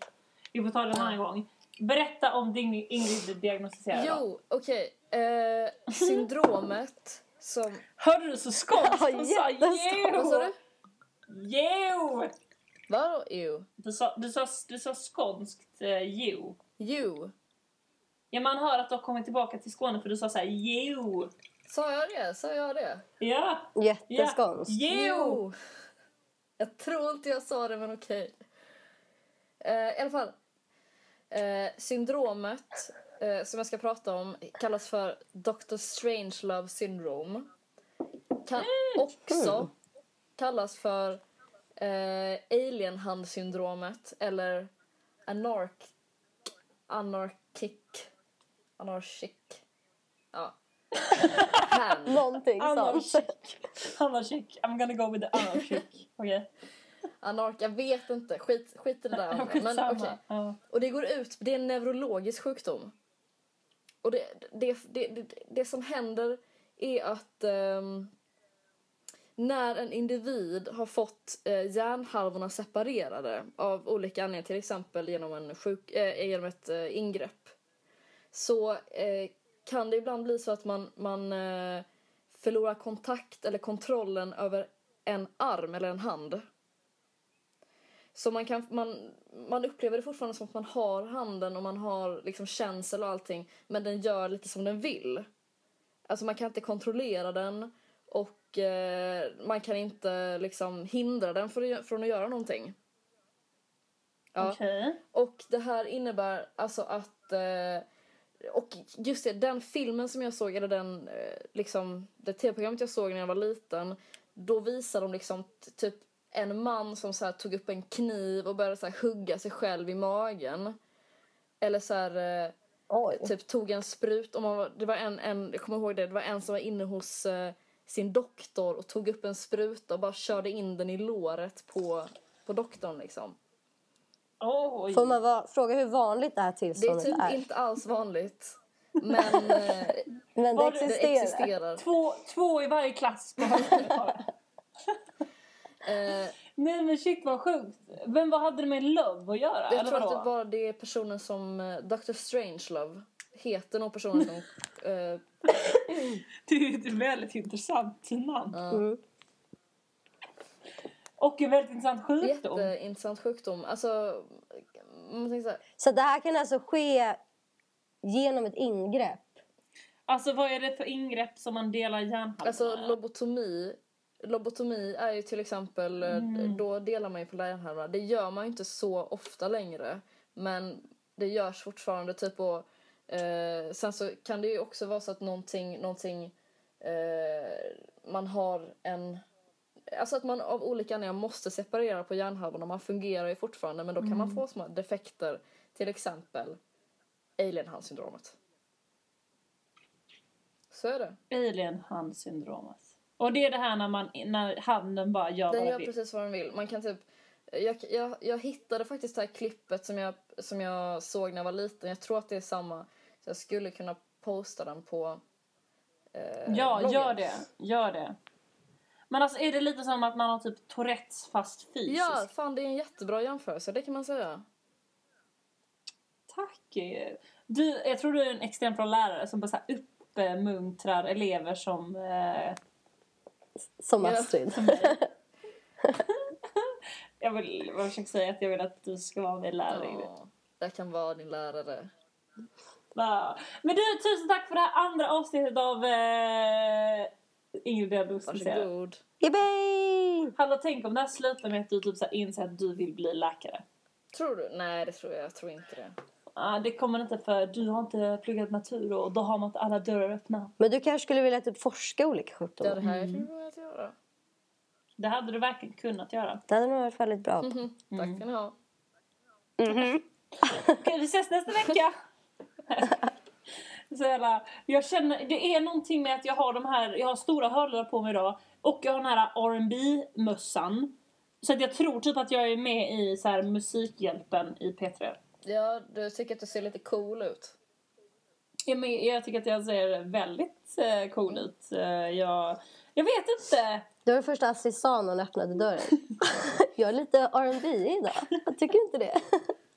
Vi 0.53 0.63
får 0.63 0.71
ta 0.71 0.83
det 0.83 0.91
en 0.91 1.01
annan 1.01 1.19
gång. 1.19 1.49
Berätta 1.81 2.35
om 2.35 2.53
din 2.53 2.75
Ingrid 2.75 3.25
blev 3.25 3.41
diagnostiserad. 3.41 4.07
då. 4.07 4.15
Jo, 4.21 4.41
okej. 4.49 4.95
Eh, 5.11 5.93
syndromet 5.93 7.23
som... 7.41 7.73
Hörde 7.97 8.27
du 8.27 8.37
så 8.37 8.53
skånskt? 8.53 9.01
Hon 9.01 9.27
sa 9.27 9.51
jätteskånskt. 9.51 10.15
Vad 10.15 10.29
sa 10.29 10.39
du? 10.39 10.53
Jo! 11.29 12.29
Vadå 12.89 13.25
ew? 13.31 13.65
Du 13.77 13.93
sa, 13.93 14.15
du 14.17 14.33
sa, 14.33 14.47
du 14.69 14.79
sa 14.79 14.95
skånskt 14.95 15.83
eh, 15.83 16.03
jo. 16.03 16.57
You. 16.79 17.31
Ja, 18.31 18.41
man 18.41 18.59
hör 18.59 18.79
att 18.79 18.89
du 18.89 18.95
har 18.95 19.03
kommit 19.03 19.25
tillbaka 19.25 19.59
till 19.59 19.73
Skåne 19.73 20.01
för 20.01 20.09
du 20.09 20.17
sa 20.17 20.29
så 20.29 20.39
här 20.39 20.47
jo. 20.47 21.31
Sa 21.69 21.93
jag 21.93 22.09
det? 22.09 22.35
Sa 22.35 22.53
jag 22.55 22.77
det? 22.77 23.01
Ja. 23.19 23.59
ja. 23.75 23.97
Jätteskånskt. 24.09 24.73
Jo! 24.81 25.53
Jag 26.57 26.79
tror 26.79 27.11
inte 27.11 27.29
jag 27.29 27.43
sa 27.43 27.69
det, 27.69 27.77
men 27.77 27.93
okej. 27.93 28.35
Eh, 29.59 29.73
I 29.73 30.01
alla 30.01 30.11
fall. 30.11 30.33
Eh, 31.31 31.71
syndromet 31.79 32.91
eh, 33.21 33.45
som 33.45 33.59
jag 33.59 33.67
ska 33.67 33.79
prata 33.79 34.15
om 34.15 34.37
kallas 34.61 34.89
för 34.89 35.19
Dr. 35.33 35.77
Strangelove 35.77 36.69
syndrome. 36.69 37.45
Kan 38.49 38.65
också 38.99 39.71
kallas 40.37 40.79
för 40.79 41.21
eh, 41.81 42.39
alienhandsyndromet 42.51 44.15
eller 44.21 44.69
anark 45.27 45.85
anarchic 46.87 48.11
anarchic 48.77 49.63
ja 50.33 50.59
hand 51.71 52.09
Någonting 52.15 52.61
sånt. 52.61 52.79
Anarchic. 52.79 53.25
Anarchic. 53.99 54.59
I'm 54.63 54.79
gonna 54.79 54.95
go 54.95 55.11
with 55.11 55.21
the 55.21 55.39
anarchic. 55.39 56.09
Okej. 56.17 56.51
anark 57.21 57.57
jag 57.59 57.69
vet 57.69 58.11
inte 58.11 58.39
skit, 58.39 58.75
skit 58.77 59.05
i 59.05 59.09
det 59.09 59.17
där 59.17 59.63
men 59.63 59.79
okej 59.79 60.19
Ja. 60.27 60.55
Och 60.71 60.81
det 60.81 60.91
går 60.91 61.05
ut, 61.05 61.37
det 61.41 61.51
är 61.51 61.55
en 61.55 61.67
neurologisk 61.67 62.43
sjukdom. 62.43 62.93
Och 64.03 64.11
det, 64.11 64.25
det, 64.53 64.77
det, 64.91 65.09
det, 65.09 65.35
det 65.51 65.65
som 65.65 65.83
händer 65.83 66.39
är 66.77 67.05
att 67.05 67.45
ehm, 67.45 68.09
när 69.39 69.77
en 69.77 69.93
individ 69.93 70.69
har 70.69 70.87
fått 70.87 71.41
eh, 71.45 71.77
hjärnhalvorna 71.77 72.51
separerade 72.51 73.45
av 73.57 73.89
olika 73.89 74.25
anledningar, 74.25 74.47
till 74.47 74.57
exempel 74.57 75.09
genom, 75.09 75.33
en 75.33 75.55
sjuk, 75.55 75.91
eh, 75.91 76.29
genom 76.29 76.47
ett 76.47 76.69
eh, 76.69 76.97
ingrepp, 76.97 77.49
så 78.31 78.73
eh, 78.73 79.31
kan 79.65 79.91
det 79.91 79.97
ibland 79.97 80.25
bli 80.25 80.39
så 80.39 80.51
att 80.51 80.65
man, 80.65 80.93
man 80.97 81.33
eh, 81.33 81.83
förlorar 82.39 82.75
kontakt 82.75 83.45
eller 83.45 83.59
kontrollen 83.59 84.33
över 84.33 84.67
en 85.05 85.27
arm 85.37 85.75
eller 85.75 85.89
en 85.89 85.99
hand. 85.99 86.41
Så 88.15 88.31
man, 88.31 88.45
kan, 88.45 88.67
man, 88.71 89.11
man 89.49 89.65
upplever 89.65 89.97
det 89.97 90.03
fortfarande 90.03 90.39
som 90.39 90.45
att 90.45 90.55
man 90.55 90.65
har 90.65 91.03
handen 91.03 91.57
och 91.57 91.63
man 91.63 91.77
har 91.77 92.23
liksom 92.25 92.47
känsel 92.47 93.03
och 93.03 93.09
allting 93.09 93.51
men 93.67 93.85
den 93.85 94.01
gör 94.01 94.29
lite 94.29 94.49
som 94.49 94.65
den 94.65 94.81
vill. 94.81 95.25
Alltså 96.09 96.25
man 96.25 96.35
kan 96.35 96.47
inte 96.47 96.61
kontrollera 96.61 97.33
den 97.33 97.73
och 98.07 98.38
eh, 98.57 99.47
man 99.47 99.61
kan 99.61 99.77
inte 99.77 100.39
liksom 100.39 100.85
hindra 100.85 101.33
den 101.33 101.51
från, 101.51 101.85
från 101.85 102.03
att 102.03 102.09
göra 102.09 102.29
någonting. 102.29 102.75
Ja. 104.33 104.53
Okej. 104.53 105.03
Och 105.13 105.45
det 105.49 105.59
här 105.59 105.85
innebär 105.85 106.49
alltså 106.57 106.83
att... 106.83 107.33
Eh, 107.33 107.83
och 108.53 108.69
just 108.97 109.25
det, 109.25 109.33
den 109.33 109.61
filmen 109.61 110.09
som 110.09 110.23
jag 110.23 110.35
såg, 110.35 110.57
eller 110.57 110.69
den, 110.69 111.09
eh, 111.09 111.39
liksom, 111.53 112.07
det 112.17 112.33
tv-programmet 112.33 112.81
jag 112.81 112.91
såg 112.91 113.11
när 113.11 113.19
jag 113.19 113.27
var 113.27 113.35
liten, 113.35 113.97
då 114.35 114.61
visade 114.61 115.05
de 115.05 115.13
liksom 115.13 115.45
typ 115.77 115.95
en 116.31 116.63
man 116.63 116.97
som 116.97 117.13
så 117.13 117.25
här, 117.25 117.33
tog 117.33 117.55
upp 117.55 117.69
en 117.69 117.83
kniv 117.83 118.47
och 118.47 118.57
började 118.57 118.77
så 118.77 118.87
här, 118.87 119.03
hugga 119.03 119.39
sig 119.39 119.51
själv 119.51 119.91
i 119.91 119.95
magen. 119.95 120.79
Eller 121.61 121.81
så 121.81 121.95
här, 121.95 122.45
eh, 122.47 122.51
Oj. 122.89 123.19
typ 123.27 123.47
tog 123.47 123.71
en 123.71 123.83
sprut, 123.83 124.35
om 124.35 124.43
man 124.43 124.73
det 124.79 124.87
var 124.87 124.97
en, 124.97 125.19
en, 125.19 125.51
jag 125.53 125.61
kommer 125.61 125.79
ihåg 125.79 125.97
det, 125.97 126.07
det 126.07 126.15
var 126.15 126.21
en 126.21 126.43
som 126.43 126.53
var 126.53 126.61
inne 126.61 126.85
hos 126.85 127.27
eh, 127.27 127.53
sin 127.89 128.13
doktor 128.13 128.75
och 128.75 128.87
tog 128.87 129.09
upp 129.09 129.25
en 129.25 129.35
spruta 129.35 129.95
och 129.95 130.01
bara 130.01 130.13
körde 130.13 130.51
in 130.51 130.77
den 130.77 130.91
i 130.91 130.97
låret 130.97 131.65
på, 131.67 132.05
på 132.47 132.53
doktorn 132.53 132.99
liksom. 132.99 133.35
Oj. 134.41 134.95
Får 134.95 135.07
man 135.07 135.23
va- 135.23 135.47
fråga 135.49 135.75
hur 135.75 135.87
vanligt 135.87 136.35
det 136.35 136.41
här 136.41 136.55
Det 136.61 136.67
är 136.67 136.75
tillståndet 136.75 137.05
typ 137.05 137.19
är? 137.21 137.35
inte 137.35 137.55
alls 137.55 137.87
vanligt. 137.87 138.59
Men 138.93 139.35
eh, 139.51 139.87
Men 140.35 140.45
det 140.45 140.53
Var 140.63 140.71
det- 140.71 140.79
det 140.79 140.85
existerar. 140.85 141.23
existerar. 141.23 141.77
Två, 141.77 142.15
två 142.27 142.63
i 142.63 142.67
varje 142.67 142.93
klass. 142.93 143.35
Eh, 145.81 146.27
Nej 146.55 146.83
men 146.83 146.99
shit 146.99 147.25
vad 147.25 147.41
sjukt. 147.41 147.79
Men 148.07 148.31
vad 148.31 148.41
hade 148.41 148.63
det 148.63 148.69
med 148.69 148.83
love 148.83 149.33
att 149.33 149.41
göra? 149.41 149.63
jag 149.71 149.73
eller 149.81 149.91
tror 149.91 150.03
att 150.03 150.11
det 150.11 150.25
bara 150.25 150.45
det 150.45 150.73
personen 150.73 151.19
som 151.19 151.61
eh, 151.61 151.77
Dr. 151.79 152.13
Strangelove 152.13 153.01
heter 153.33 153.79
nog 153.79 153.93
personen 153.93 154.25
som... 154.27 154.43
Eh, 154.85 155.21
Det 156.45 156.55
är 156.55 156.75
ett 156.75 156.93
väldigt 156.93 157.35
intressant 157.35 158.09
namn. 158.11 158.55
Mm. 158.55 158.99
Och 161.17 161.41
en 161.43 161.51
väldigt 161.51 161.71
intressant 161.71 162.05
sjukdom. 162.05 162.59
Jätteintressant 162.59 163.21
sjukdom. 163.21 163.65
Alltså, 163.65 164.23
man 165.13 165.31
tänker 165.31 165.43
så 165.43 165.49
här, 165.49 165.59
Så 165.77 165.93
det 165.93 166.03
här 166.03 166.21
kan 166.21 166.37
alltså 166.37 166.59
ske 166.67 167.17
genom 168.03 168.45
ett 168.47 168.55
ingrepp? 168.57 169.19
Alltså 170.05 170.33
vad 170.33 170.53
är 170.53 170.61
det 170.61 170.77
för 170.77 170.85
ingrepp 170.85 171.39
som 171.39 171.55
man 171.55 171.73
delar 171.73 172.01
hjärnhalvorna? 172.01 172.47
alltså 172.47 172.77
lobotomi. 172.89 173.75
Lobotomi 174.23 174.95
är 174.99 175.13
ju 175.13 175.23
till 175.23 175.41
exempel, 175.41 176.03
eh, 176.03 176.17
Mm. 176.17 176.57
då 176.57 176.79
delar 176.79 177.09
man 177.09 177.21
ju 177.21 177.27
på 177.27 177.37
hjärnhalvorna. 177.37 177.89
Det 177.89 177.99
gör 177.99 178.31
man 178.31 178.45
ju 178.45 178.51
inte 178.51 178.65
så 178.65 179.03
ofta 179.03 179.49
längre. 179.49 180.01
Men 180.35 180.89
det 181.17 181.27
görs 181.27 181.63
fortfarande 181.63 182.15
typ 182.15 182.41
och 182.41 182.69
eh, 183.09 183.73
sen 183.73 183.93
så 183.93 184.11
kan 184.23 184.43
det 184.43 184.49
ju 184.49 184.59
också 184.59 184.87
vara 184.87 185.01
så 185.01 185.11
att 185.11 185.21
någonting, 185.21 185.81
någonting 185.81 186.35
eh, 186.81 187.77
man 188.05 188.27
har 188.27 188.75
en 188.83 189.19
Alltså 189.99 190.17
att 190.17 190.25
man 190.25 190.41
av 190.41 190.63
olika 190.63 190.95
anledningar 190.95 191.21
måste 191.21 191.51
separera 191.51 192.05
på 192.05 192.15
hjärnhalvorna. 192.15 192.67
Man 192.67 192.81
fungerar 192.81 193.29
ju 193.29 193.35
fortfarande 193.35 193.85
men 193.85 193.95
då 193.95 194.01
kan 194.01 194.17
man 194.17 194.31
få 194.31 194.47
små 194.47 194.69
defekter. 194.69 195.41
Till 195.75 195.89
exempel 195.89 196.57
alienhandsyndromet. 197.39 198.37
Så 200.71 200.89
är 200.89 200.99
det. 200.99 201.37
Alien-handsyndromet. 201.37 202.97
Och 203.17 203.33
det 203.33 203.45
är 203.45 203.51
det 203.51 203.57
här 203.57 203.77
när, 203.77 203.89
man, 203.89 204.11
när 204.27 204.57
handen 204.57 205.13
bara 205.13 205.31
gör 205.31 205.53
Den 205.53 205.61
vad 205.61 205.67
gör 205.67 205.73
den 205.73 205.79
vill. 205.79 205.87
precis 205.87 206.13
vad 206.13 206.23
den 206.23 206.33
vill. 206.33 206.53
Man 206.55 206.67
kan 206.67 206.83
typ... 206.83 206.97
Jag, 207.53 207.77
jag, 207.91 208.17
jag 208.21 208.39
hittade 208.39 208.85
faktiskt 208.85 209.15
det 209.15 209.21
här 209.21 209.27
klippet 209.27 209.85
som 209.85 209.99
jag, 209.99 210.15
som 210.39 210.61
jag 210.61 211.03
såg 211.03 211.31
när 211.31 211.37
jag 211.37 211.45
var 211.45 211.53
liten. 211.53 211.89
Jag 211.89 212.01
tror 212.01 212.19
att 212.19 212.29
det 212.29 212.37
är 212.37 212.41
samma. 212.41 212.87
Så 213.29 213.31
jag 213.31 213.37
skulle 213.37 213.71
kunna 213.71 213.97
posta 214.21 214.65
den 214.65 214.83
på 214.83 215.21
eh, 216.13 216.55
Ja, 216.55 216.79
bloggen. 216.79 216.91
gör 216.91 217.15
det. 217.15 217.33
Gör 217.59 217.93
det. 217.93 218.15
Men 219.09 219.23
alltså 219.23 219.39
är 219.39 219.53
det 219.53 219.61
lite 219.61 219.83
som 219.83 220.03
att 220.03 220.17
man 220.17 220.31
har 220.31 220.39
typ 220.39 220.69
Tourettes 220.69 221.29
fast 221.33 221.73
fysiskt? 221.73 221.99
Ja, 221.99 222.27
fan 222.35 222.55
det 222.55 222.63
är 222.63 222.65
en 222.67 222.77
jättebra 222.77 223.23
jämförelse, 223.23 223.73
det 223.73 223.83
kan 223.83 223.95
man 223.95 224.05
säga. 224.05 224.43
Tack! 226.27 226.77
Du, 227.47 227.83
jag 227.85 227.99
tror 227.99 228.13
du 228.13 228.23
är 228.23 228.31
en 228.35 228.41
extremt 228.41 228.77
bra 228.77 228.85
lärare 228.85 229.27
som 229.27 229.41
bara 229.41 229.49
så 229.49 229.57
här 229.57 229.77
uppmuntrar 229.77 231.05
elever 231.05 231.55
som... 231.55 231.97
Eh, 231.97 232.55
Som. 233.83 234.05
Astrid. 234.05 234.53
jag 237.19 237.31
vill 237.33 237.73
jag 237.77 237.89
försöker 237.89 238.09
säga 238.09 238.31
att 238.31 238.43
jag 238.43 238.49
vill 238.49 238.61
att 238.61 238.83
du 238.85 238.97
ska 238.97 239.23
vara 239.23 239.41
min 239.41 239.57
lärare. 239.57 239.87
Ja, 240.01 240.29
jag 240.59 240.75
kan 240.75 240.91
vara 240.91 241.15
din 241.15 241.29
lärare. 241.29 241.89
Ja. 242.99 243.37
Men 243.63 243.77
du, 243.77 243.83
tusen 244.03 244.29
tack 244.29 244.49
för 244.49 244.55
det 244.55 244.61
här 244.61 244.87
andra 244.87 245.11
avsnittet 245.13 245.57
av 245.59 245.85
eh, 245.85 247.07
Ingrid 247.65 247.91
Diagnostiserar. 247.91 248.57
Varsågod. 248.59 248.97
Yippee! 249.21 250.33
Hallå, 250.37 250.59
tänk 250.63 250.87
om 250.87 250.95
det 250.95 251.01
här 251.01 251.09
slutar 251.09 251.49
med 251.51 251.61
att 251.61 251.71
du 251.71 251.81
typ 251.81 251.97
så 251.97 252.05
här 252.05 252.15
inser 252.15 252.45
att 252.45 252.59
du 252.59 252.75
vill 252.75 252.95
bli 252.95 253.15
läkare. 253.15 253.63
Tror 254.17 254.37
du? 254.37 254.49
Nej, 254.57 254.85
det 254.87 254.93
tror 254.93 255.13
jag. 255.13 255.25
Jag 255.25 255.35
tror 255.35 255.53
inte 255.53 255.75
det. 255.77 255.91
Ah, 256.35 256.59
det 256.59 256.71
kommer 256.77 256.99
inte 257.01 257.19
för 257.19 257.47
du 257.47 257.69
har 257.69 257.81
inte 257.81 258.19
pluggat 258.23 258.51
natur 258.51 258.93
och 258.93 259.13
då 259.13 259.21
har 259.21 259.39
man 259.39 259.47
inte 259.49 259.59
alla 259.59 259.79
dörrar 259.79 260.11
öppna. 260.11 260.51
Men 260.57 260.71
du 260.71 260.81
kanske 260.81 261.07
skulle 261.07 261.23
vilja 261.23 261.41
typ 261.41 261.59
forska 261.61 262.07
olika 262.07 262.31
Ja, 262.33 262.37
sjukdomar? 262.39 262.75
det 262.75 262.81
här 262.81 263.07
du 263.07 263.27
börja 263.27 263.51
göra. 263.57 263.93
Det 264.97 265.09
hade 265.09 265.33
du 265.33 265.39
verkligen 265.39 265.75
kunnat 265.75 266.13
göra. 266.13 266.41
Det 266.47 266.55
hade 266.55 266.67
nog 266.67 266.81
varit 266.81 267.01
väldigt 267.01 267.21
bra. 267.21 267.43
Mhm. 267.43 267.75
Tack 267.99 268.17
ska 268.17 268.27
ni 268.27 268.33
ha. 268.33 268.53
Mhm. 269.59 270.03
Okej, 270.69 270.99
vi 270.99 271.05
ses 271.05 271.31
nästa 271.31 271.53
vecka! 271.53 271.93
Så 273.97 274.05
jävla, 274.05 274.43
jag 274.67 274.85
känner, 274.85 275.25
det 275.29 275.55
är 275.55 275.61
någonting 275.61 276.03
med 276.03 276.15
att 276.15 276.25
jag 276.25 276.35
har 276.35 276.53
de 276.53 276.65
här, 276.65 276.97
jag 276.99 277.07
har 277.07 277.17
stora 277.17 277.49
hörlurar 277.49 277.85
på 277.85 278.03
mig 278.03 278.11
idag 278.11 278.39
och 278.61 278.81
jag 278.83 278.93
har 278.93 278.99
den 278.99 279.07
här 279.07 279.31
rb 279.35 280.05
mössan 280.15 280.97
Så 281.41 281.53
att 281.53 281.61
jag 281.61 281.75
tror 281.75 282.01
typ 282.01 282.17
att 282.17 282.31
jag 282.31 282.53
är 282.53 282.57
med 282.57 283.01
i 283.01 283.17
så 283.17 283.29
här 283.29 283.43
Musikhjälpen 283.43 284.57
i 284.61 284.73
P3. 284.73 285.15
Ja, 285.45 285.81
du 285.95 286.11
tycker 286.11 286.35
att 286.35 286.41
du 286.41 286.47
ser 286.47 286.63
lite 286.63 286.79
cool 286.79 287.23
ut. 287.23 287.55
Jag, 288.67 288.79
men, 288.79 289.05
jag 289.05 289.25
tycker 289.25 289.39
att 289.39 289.47
jag 289.47 289.65
ser 289.65 290.05
väldigt 290.05 290.77
eh, 290.79 291.15
cool 291.15 291.39
ut. 291.39 291.73
Eh, 291.73 292.11
jag, 292.11 292.59
jag 292.95 293.05
vet 293.05 293.25
inte. 293.41 293.81
Det 294.05 294.15
var 294.15 294.23
första 294.23 294.49
Astrid 294.49 294.75
sa 294.75 295.03
när 295.03 295.13
hon 295.13 295.21
öppnade 295.21 295.55
dörren. 295.55 295.81
jag 296.77 296.89
är 296.89 296.93
lite 296.93 297.19
R&B 297.19 297.69
idag. 297.69 298.41
Jag 298.47 298.59
tycker 298.59 298.85
inte 298.85 298.99
det. 298.99 299.21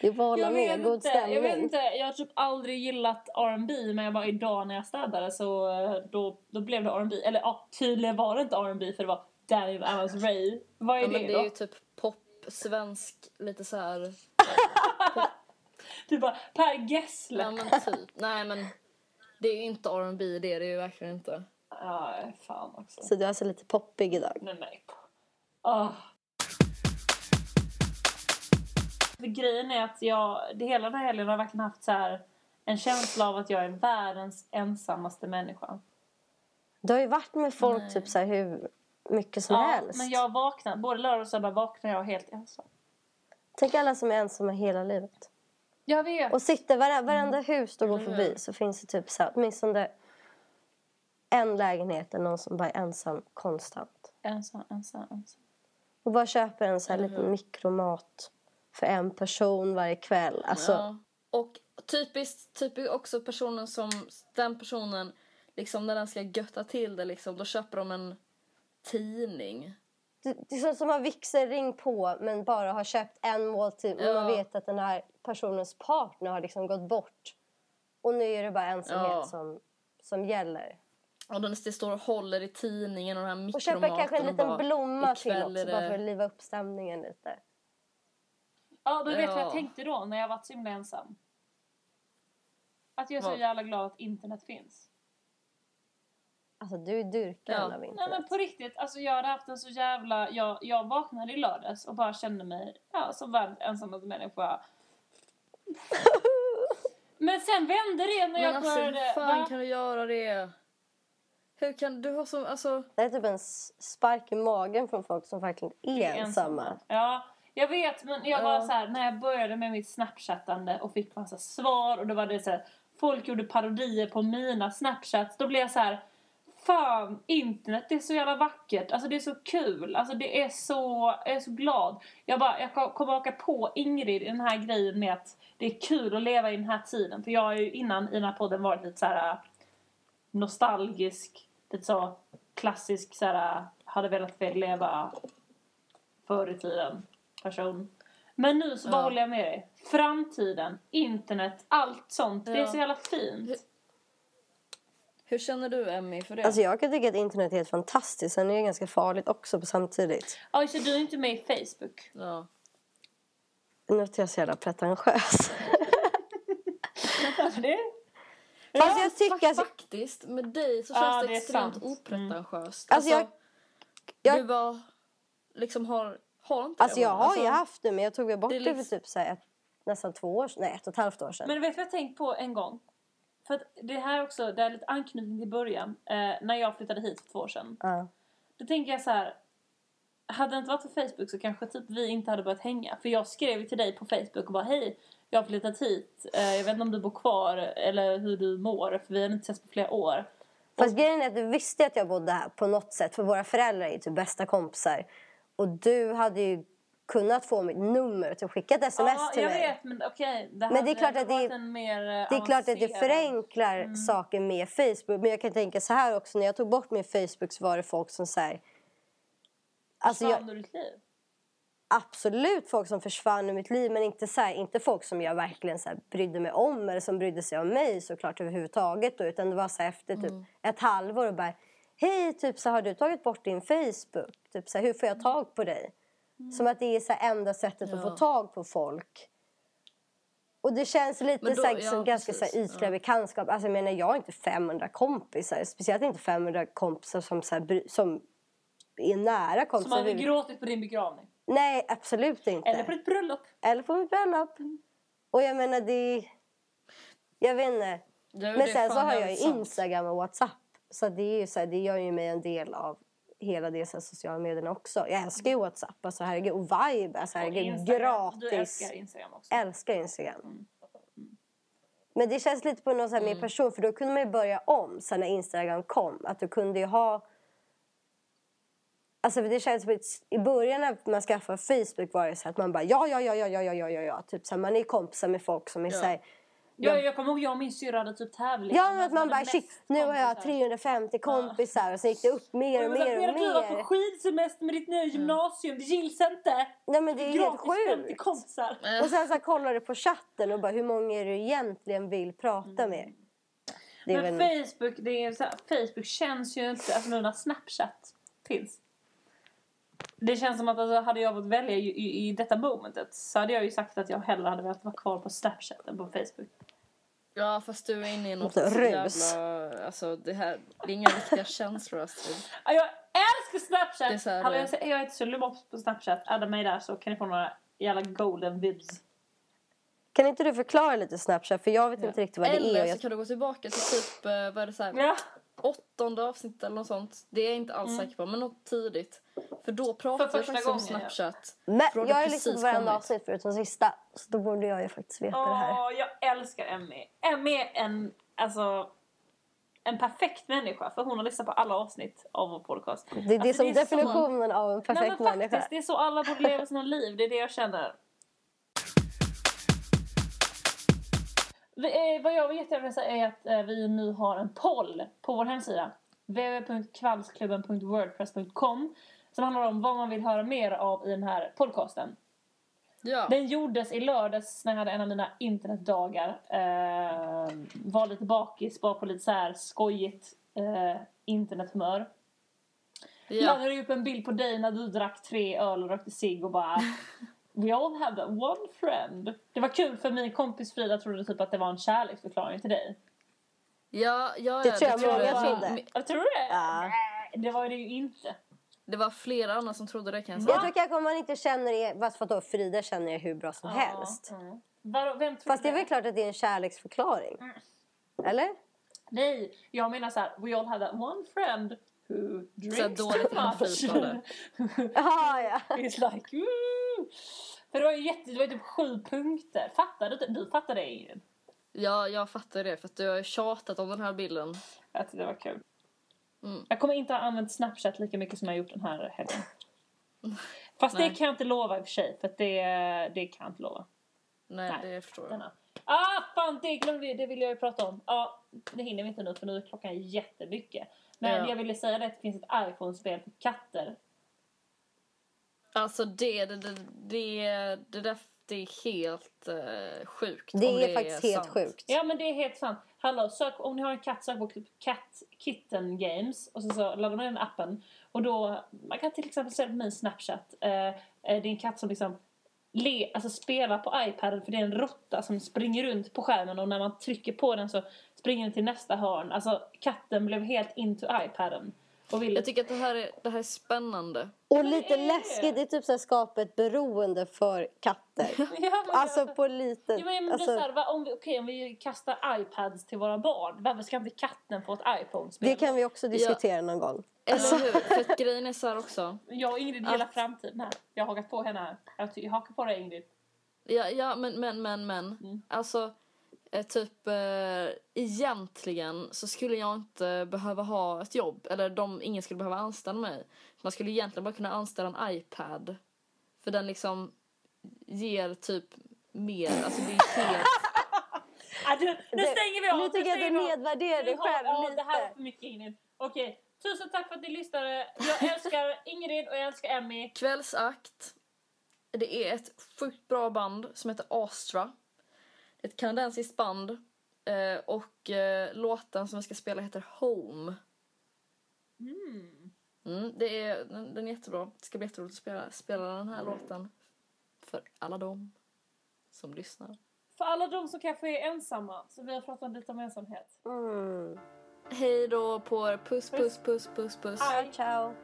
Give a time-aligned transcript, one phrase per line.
[0.00, 0.82] Det bara Jag med.
[0.84, 1.62] God inte, jag vet stämning.
[1.64, 5.68] inte, jag har typ aldrig gillat R&B men jag var idag när jag städade så
[5.70, 9.06] eh, då, då blev det R&B Eller ja, tydligen var det inte R&B för det
[9.08, 10.60] var Daniel Adams Ray.
[10.78, 11.38] Vad är Ja, det men det då?
[11.38, 12.16] är ju typ pop,
[12.48, 14.00] svensk, lite så här.
[16.08, 17.42] Du bara Per Gessle.
[17.42, 18.10] Ja, men typ.
[18.14, 18.66] Nej, men
[19.40, 21.42] det är ju inte R&B det är det ju verkligen inte.
[21.70, 23.02] Ja, fan också.
[23.02, 24.32] Så du är alltså lite poppig idag.
[24.40, 24.84] Nej, nej.
[25.62, 25.88] Ah.
[29.20, 31.92] För grejen är att jag, det hela den här helgen har jag verkligen haft så
[31.92, 32.22] här
[32.64, 35.78] en känsla av att jag är världens ensammaste människa.
[36.80, 37.90] Du har ju varit med folk Nej.
[37.90, 38.68] typ så här hur
[39.10, 39.98] mycket som Ja, helst.
[39.98, 42.64] men jag vaknar, både lördag och söndag vaknar jag helt ensam.
[43.56, 45.30] Tänk alla som är ensamma hela livet.
[45.84, 46.32] Jag vet.
[46.32, 48.04] Och sitter vare, varenda hus du går Mm.
[48.10, 49.88] förbi så finns det typ så här, åtminstone
[51.30, 54.12] en lägenhet där någon som bara är ensam konstant.
[54.22, 55.42] Ensam, ensam, ensam.
[56.02, 58.30] Och bara köper en så här liten mikromat
[58.74, 60.42] för en person varje kväll.
[60.44, 60.98] Alltså, Ja.
[61.30, 61.52] Och
[61.86, 63.90] typiskt, typiskt också personen som,
[64.34, 65.12] den personen,
[65.56, 68.16] liksom när den ska götta till det liksom, då köper de en
[68.86, 69.74] tidning.
[70.22, 73.96] det, det är som har vigselring på men bara har köpt en måltid.
[74.00, 74.14] Ja.
[74.14, 77.34] man vet att den här personens partner har liksom gått bort.
[78.02, 79.22] Och nu är det bara ensamhet Ja.
[79.22, 79.60] som,
[80.02, 80.78] som gäller.
[81.28, 84.26] Och den det står och håller i tidningen och den här Och köper kanske en
[84.26, 87.00] mikromaten och liten bara, blomma till också är bara det- för att liva upp stämningen
[87.02, 87.38] lite.
[88.88, 89.42] Ja, men vet du vad Ja.
[89.42, 91.16] jag tänkte då när jag var så himla ensam?
[92.94, 93.38] Att jag är så Vad?
[93.38, 94.90] jävla glad att internet finns.
[96.60, 97.74] Alltså du är dyrkaren Ja.
[97.74, 98.10] av Nej internet.
[98.20, 100.30] men på riktigt, alltså jag hade haft en så jävla...
[100.30, 104.60] Jag, jag vaknade i lördags och bara kände mig ja, som världens ensammaste människa.
[107.18, 109.00] Men sen vände det när Men jag alltså började...
[109.00, 109.46] hur fan va?
[109.48, 110.50] kan du göra det?
[111.56, 112.82] Hur kan du ha så, alltså...
[112.94, 116.78] Det är typ en s- spark i magen från folk som verkligen är ensamma.
[116.88, 117.22] Ja,
[117.58, 121.16] jag vet men jag var så här när jag började med mitt snapchattande och fick
[121.16, 122.64] massa svar och då var det så här,
[123.00, 125.36] folk gjorde parodier på mina snapchats.
[125.36, 126.00] Då blev jag så här
[126.56, 128.92] Fan, internet det är så jävla vackert.
[128.92, 129.96] Alltså det är så kul.
[129.96, 131.96] Alltså det är så, jag är så glad.
[132.26, 135.66] Jag bara, jag kom- kommer åka på Ingrid i den här grejen med att det
[135.66, 137.22] är kul att leva i den här tiden.
[137.22, 139.38] För jag har ju innan i den här podden varit lite så här
[140.30, 142.16] nostalgisk, lite så
[142.54, 145.12] klassisk så här hade velat leva
[146.26, 147.02] förr i tiden
[147.42, 147.88] person.
[148.34, 149.02] Men nu så bara Ja.
[149.02, 149.68] håller jag med dig.
[149.90, 152.46] Framtiden, internet, allt sånt.
[152.46, 152.66] Det är Ja.
[152.66, 153.64] så jävla fint.
[155.24, 156.42] Hur känner du Emmy för det?
[156.44, 158.34] Alltså jag kan tycka att internet är helt fantastiskt.
[158.34, 160.38] Sen är det ganska farligt också på samtidigt.
[160.52, 162.10] Ja, så du är inte med i Facebook?
[162.12, 162.46] ja.
[163.88, 165.50] Nu låter jag så jävla pretentiös.
[167.56, 167.78] det?
[168.78, 169.48] Fast jag tycker...
[169.48, 171.84] Alltså, faktiskt, med dig så Ja, känns det det är extremt sant.
[171.84, 172.92] opretentiöst.
[172.92, 173.26] Alltså, jag-
[174.22, 174.80] jag- Du bara
[175.54, 178.26] liksom har, har inte alltså det, jag har ju Alltså, haft det men jag tog
[178.26, 179.38] väl bort det det, för liksom- typ så ett,
[179.84, 180.50] nästan två år.
[180.56, 181.48] Nej, ett och ett halvt år sedan.
[181.48, 182.80] Men vet du vad jag tänkt på en gång?
[183.46, 185.96] För att det här också, det är lite anknytning till början.
[186.04, 187.76] Eh, när jag flyttade hit för två år sedan.
[187.80, 188.08] Ja.
[188.56, 189.34] Då tänker jag så här.
[190.26, 192.96] Hade det inte varit för Facebook så kanske typ vi inte hade börjat hänga.
[193.02, 194.98] För jag skrev ju till dig på Facebook och bara hej,
[195.30, 196.26] jag har flyttat hit.
[196.32, 199.00] Eh, jag vet inte om du bor kvar eller hur du mår.
[199.06, 200.24] För vi har inte setts på flera år.
[200.78, 203.14] Fast grejen är att du visste att jag bodde här på något sätt.
[203.14, 205.06] För våra föräldrar är ju typ bästa kompisar.
[205.58, 206.64] Och du hade ju
[207.12, 209.60] kunnat få mitt nummer och typ skicka ett sms ja, till jag mig.
[209.60, 210.48] vet, men okej.
[210.52, 213.78] det Men det är klart att det mer eh, Det är klart att det förenklar
[213.78, 213.96] Mm.
[213.96, 215.20] saker med Facebook.
[215.20, 216.38] Men jag kan tänka så här också.
[216.38, 218.60] När jag tog bort min Facebook så var det folk som så här,
[220.00, 220.92] Alltså Försvann ur ditt liv?
[221.94, 225.34] absolut folk som försvann ur mitt liv men inte, så här, inte folk som jag
[225.34, 229.18] verkligen så här, brydde mig om eller som brydde sig om mig såklart överhuvudtaget.
[229.18, 231.52] Då, utan det var så här, efter typ ett halvår och bara
[232.00, 234.34] Hej, typ så har du tagit bort din Facebook?
[234.52, 235.90] Typ så här, hur får jag tag på dig?
[236.56, 238.16] Som att det är så här, enda sättet att få Ja.
[238.16, 239.28] tag på folk.
[240.60, 242.54] Och det känns lite då- så här, ja, som ganska så precis.
[242.54, 243.48] här, ytliga bekantskap.
[243.48, 245.64] Alltså, jag menar, jag har inte 500 kompisar.
[245.64, 248.20] Speciellt inte 500 kompisar som, så här, som
[248.96, 249.90] är nära Som kompisar.
[249.96, 251.26] hade överhuvud- gråtit på din begravning?
[251.46, 252.68] Nej, absolut inte.
[252.70, 253.40] Eller på ditt bröllop?
[253.60, 254.56] Eller på mitt bröllop.
[255.30, 256.24] Och jag menar, det...
[257.38, 258.00] Jag vet inte.
[258.32, 259.36] Ja, det Men är sen så har jag ju.
[259.36, 260.50] Instagram och Whatsapp.
[260.90, 262.98] Så det, är ju så här, det gör ju mig en del av
[263.40, 265.00] hela det så sociala medierna också.
[265.08, 266.06] Jag älskar ju Whatsapp.
[266.06, 266.52] Alltså, herregud.
[266.52, 267.18] Och Vibe.
[267.20, 267.86] Alltså, Och herregud.
[267.86, 268.52] Du Gratis.
[268.52, 269.54] älskar Instagram också.
[269.54, 270.40] älskar Instagram.
[270.44, 270.66] Mm.
[272.14, 273.34] Men det känns lite på något så här Mm.
[273.34, 273.72] mer person.
[273.72, 276.20] För då kunde man ju börja om sen när Instagram kom.
[276.24, 277.26] Att du kunde ju ha...
[279.20, 279.98] Alltså det känns som
[280.30, 283.34] i början när man skaffade Facebook var det så att man bara ja, ja, ja,
[283.34, 284.22] ja, ja, ja, ja, ja, ja.
[284.22, 285.98] Typ så här, man är kompisar med folk som är Ja.
[285.98, 286.20] så här,
[286.80, 288.76] Jag, jag kommer ihåg jag och min syrra hade typ tävling.
[288.76, 290.42] Ja, om men att man bara shit, nu har jag kompisar.
[290.42, 293.82] 350 kompisar och så gick det upp mer och mer och Du var på mer.
[293.82, 296.66] skidsemester med ditt nya gymnasium, det gills inte!
[296.86, 299.02] Nej men det är helt Gratis 50 sjukt.
[299.04, 302.32] Och sen så kollar du på chatten och bara hur många är du egentligen vill
[302.32, 303.12] prata med?
[304.06, 304.64] Det är Men.
[304.66, 308.14] Facebook, det är så här, Facebook känns ju inte, alltså nu när Snapchat
[308.48, 308.78] finns.
[310.16, 313.38] Det känns som att alltså, hade jag fått välja i, i, i detta momentet så
[313.38, 316.06] hade jag ju sagt att jag hellre hade velat vara kvar på Snapchat än på
[316.06, 316.48] Facebook.
[317.34, 319.32] Ja, fast du är inne i något rus.
[319.34, 319.84] jävla...
[319.86, 320.60] Alltså, det här...
[320.86, 322.36] Det är inga riktiga känslor, Astrid.
[322.64, 324.08] Ja, Jag älskar Snapchat!
[324.08, 326.96] Det är så här, Hallå, jag, jag heter Sulimop på Snapchat, adda mig där så
[326.96, 328.86] kan ni få några jävla golden vibs.
[330.12, 331.64] Kan inte du förklara lite Snapchat?
[331.64, 332.60] För jag vet inte riktigt vad det är.
[332.60, 333.00] Eller så Jag...
[333.00, 335.16] kan du gå tillbaka till typ, eh, vad är det så här, Ja,
[335.60, 337.16] åttonde avsnittet eller något sånt.
[337.30, 339.22] Det är jag inte alls säker på, men något tidigt.
[339.64, 341.10] För då pratade För första faktiskt om gången, ja.
[341.10, 341.56] Snapchat.
[341.64, 343.94] Men jag har lyssnat på precis varenda avsnitt förutom sista.
[344.14, 345.72] Så då borde jag ju faktiskt veta det här.
[345.72, 347.04] Åh, jag älskar Emmy.
[347.32, 348.90] Emmy är en, alltså,
[349.84, 353.08] en perfekt människa för hon har lyssnat på alla avsnitt av vår podcast.
[353.10, 355.50] Det, det är Alltså, som det är definitionen av en Nej, perfekt men människa.
[355.50, 357.16] faktiskt, det är så alla borde leva sina liv.
[357.16, 357.94] Det är det jag känner.
[361.84, 365.34] Eh, vad jag jättegärna vill säga är att eh, vi nu har en poll på
[365.34, 365.90] vår hemsida.
[366.26, 368.94] www.kvällsklubben.wordpress.com
[369.32, 372.16] som handlar om vad man vill höra mer av i den här podcasten.
[373.02, 373.26] Ja.
[373.30, 376.40] Den gjordes i lördags när jag hade en av mina internetdagar.
[376.50, 377.50] Eh,
[377.84, 382.08] var lite bakis, var på lite så här skojigt eh, internethumör.
[383.28, 383.46] ja.
[383.46, 386.50] Laddade upp en bild på dig när du drack tre öl och rökte cigg och
[386.50, 386.76] bara
[387.62, 389.34] We all have that one friend.
[389.52, 392.70] Det var kul för min kompis Frida trodde typ att det var en kärleksförklaring till
[392.70, 392.98] dig.
[393.90, 395.44] Ja, ja, Det ja, tror jag trodde många jag.
[395.44, 395.82] trodde.
[395.94, 396.16] Jag tror
[396.48, 396.48] det?
[396.54, 396.80] Ja.
[396.80, 398.34] Nej, det var det ju inte.
[398.84, 401.72] Det var flera andra som trodde det kan jag tror kanske om man inte känner
[401.72, 404.28] er, för att då Frida känner er hur bra som helst.
[404.30, 404.60] Ja.
[404.82, 407.36] Vadå, vem trodde Fast det är väl klart att det är en kärleksförklaring?
[408.24, 408.48] Eller?
[409.10, 411.76] Nej, jag menar så här, we all have that one friend
[412.08, 413.62] who drinks Så dåligt too much.
[413.62, 414.20] inflytande.
[414.94, 415.60] Jaha, ja.
[415.76, 417.08] It's like, woo!
[417.72, 419.72] För det var ju jätte, det var typ sju punkter.
[419.76, 420.26] Fattade du?
[420.26, 421.20] Du fattade det Ingrid?
[421.72, 424.54] Ja, jag fattar det för att du har tjatat om den här bilden.
[424.92, 425.60] Jag tyckte det var kul.
[426.42, 426.66] Mm.
[426.68, 429.42] Jag kommer inte ha använt Snapchat lika mycket som jag har gjort den här helgen.
[430.80, 431.08] Fast Nej.
[431.08, 432.16] det kan jag inte lova i och för sig.
[432.20, 432.62] För att det,
[433.14, 433.86] det kan jag inte lova.
[434.48, 435.32] Nej, Nej, det förstår jag.
[435.32, 435.52] Denna.
[435.84, 437.14] Ah, fan det glömde vi.
[437.14, 438.00] Det vill jag ju prata om.
[438.06, 440.88] Ja, det hinner vi inte nu för nu är klockan jättemycket.
[441.18, 441.48] Men Ja.
[441.48, 443.96] jag ville säga det att det finns ett iPhone-spel för katter.
[445.72, 446.76] Alltså det, det, det,
[447.08, 448.16] det, det där
[448.48, 450.50] det är helt uh, sjukt.
[450.52, 451.48] Det om är faktiskt helt sant.
[451.48, 451.84] sjukt.
[451.86, 452.78] Ja men det är helt sant.
[452.98, 456.94] Hallå, sök, om ni har en katt sök på Cat Kitten Games och så, så
[456.94, 457.82] laddar man den appen.
[458.12, 460.54] Och då, man kan till exempel se på min Snapchat.
[460.60, 460.68] Eh,
[461.22, 462.16] det är en katt som liksom
[462.72, 466.58] le, alltså spelar på iPaden för det är en råtta som springer runt på skärmen
[466.58, 467.82] och när man trycker på den så
[468.18, 469.32] springer till nästa hörn.
[469.32, 471.72] Alltså katten blev helt into iPaden.
[472.12, 474.28] Och ville Jag tycker att det här är, det här är spännande.
[474.48, 478.28] Och lite det är- läskigt, det är typ så här skapa ett beroende för katter.
[478.58, 479.92] Ja, Alltså på lite...
[479.92, 482.98] Ja, men det är Alltså, så här, om, vi, okej, om vi kastar iPads till
[482.98, 485.48] våra barn, varför ska inte katten få ett iPhone-spel?
[485.48, 487.02] det kan vi också diskutera någon gång.
[487.24, 487.80] Eller hur?
[487.80, 489.18] För att grejen är så här också.
[489.28, 490.70] Jag och Ingrid gillar Att- framtiden här.
[490.94, 491.76] Jag har hakat på henne här.
[491.98, 493.02] Jag, jag hakar på dig Ingrid.
[493.64, 495.04] Ja, ja men, men, men, men.
[495.20, 495.42] Mm.
[495.48, 495.94] Alltså,
[496.52, 501.46] eh, typ eh, egentligen så skulle jag inte behöva ha ett jobb.
[501.50, 503.26] Eller de, ingen skulle behöva anställa mig.
[503.62, 505.76] Man skulle egentligen bara kunna anställa en iPad.
[506.44, 507.12] För den liksom
[507.86, 508.64] ger typ
[509.12, 510.46] mer, alltså det är helt...
[511.66, 512.78] Ah, du, nu Det- stänger vi av!
[512.78, 515.14] Nu tycker jag att du nedvärderar dig själv ja, Det här var lite.
[515.14, 515.76] för mycket Ingrid.
[515.96, 517.86] Okej, tusen tack för att ni lyssnade.
[517.98, 520.08] Jag älskar Ingrid och jag älskar Emmy.
[520.10, 521.14] Kvällsakt.
[521.90, 524.72] Det är ett sjukt bra band som heter Astra.
[525.62, 526.70] Ett kanadensiskt band.
[527.24, 530.54] eh, Och eh, låten som vi ska spela heter Home.
[531.80, 532.50] Mm.
[532.84, 534.44] Mm, det är, den, den är jättebra.
[534.58, 536.68] Det ska bli jätteroligt att spela, spela den här låten.
[537.40, 538.32] För alla dem
[539.10, 539.76] som lyssnar.
[540.16, 543.40] För alla de som kanske är ensamma, så vi har pratat lite om ensamhet.
[543.44, 544.18] Mm.
[544.70, 545.76] Hej då på er.
[545.76, 547.20] Puss, puss, puss, puss, puss.
[547.20, 547.50] Hej.
[547.52, 547.94] Ciao.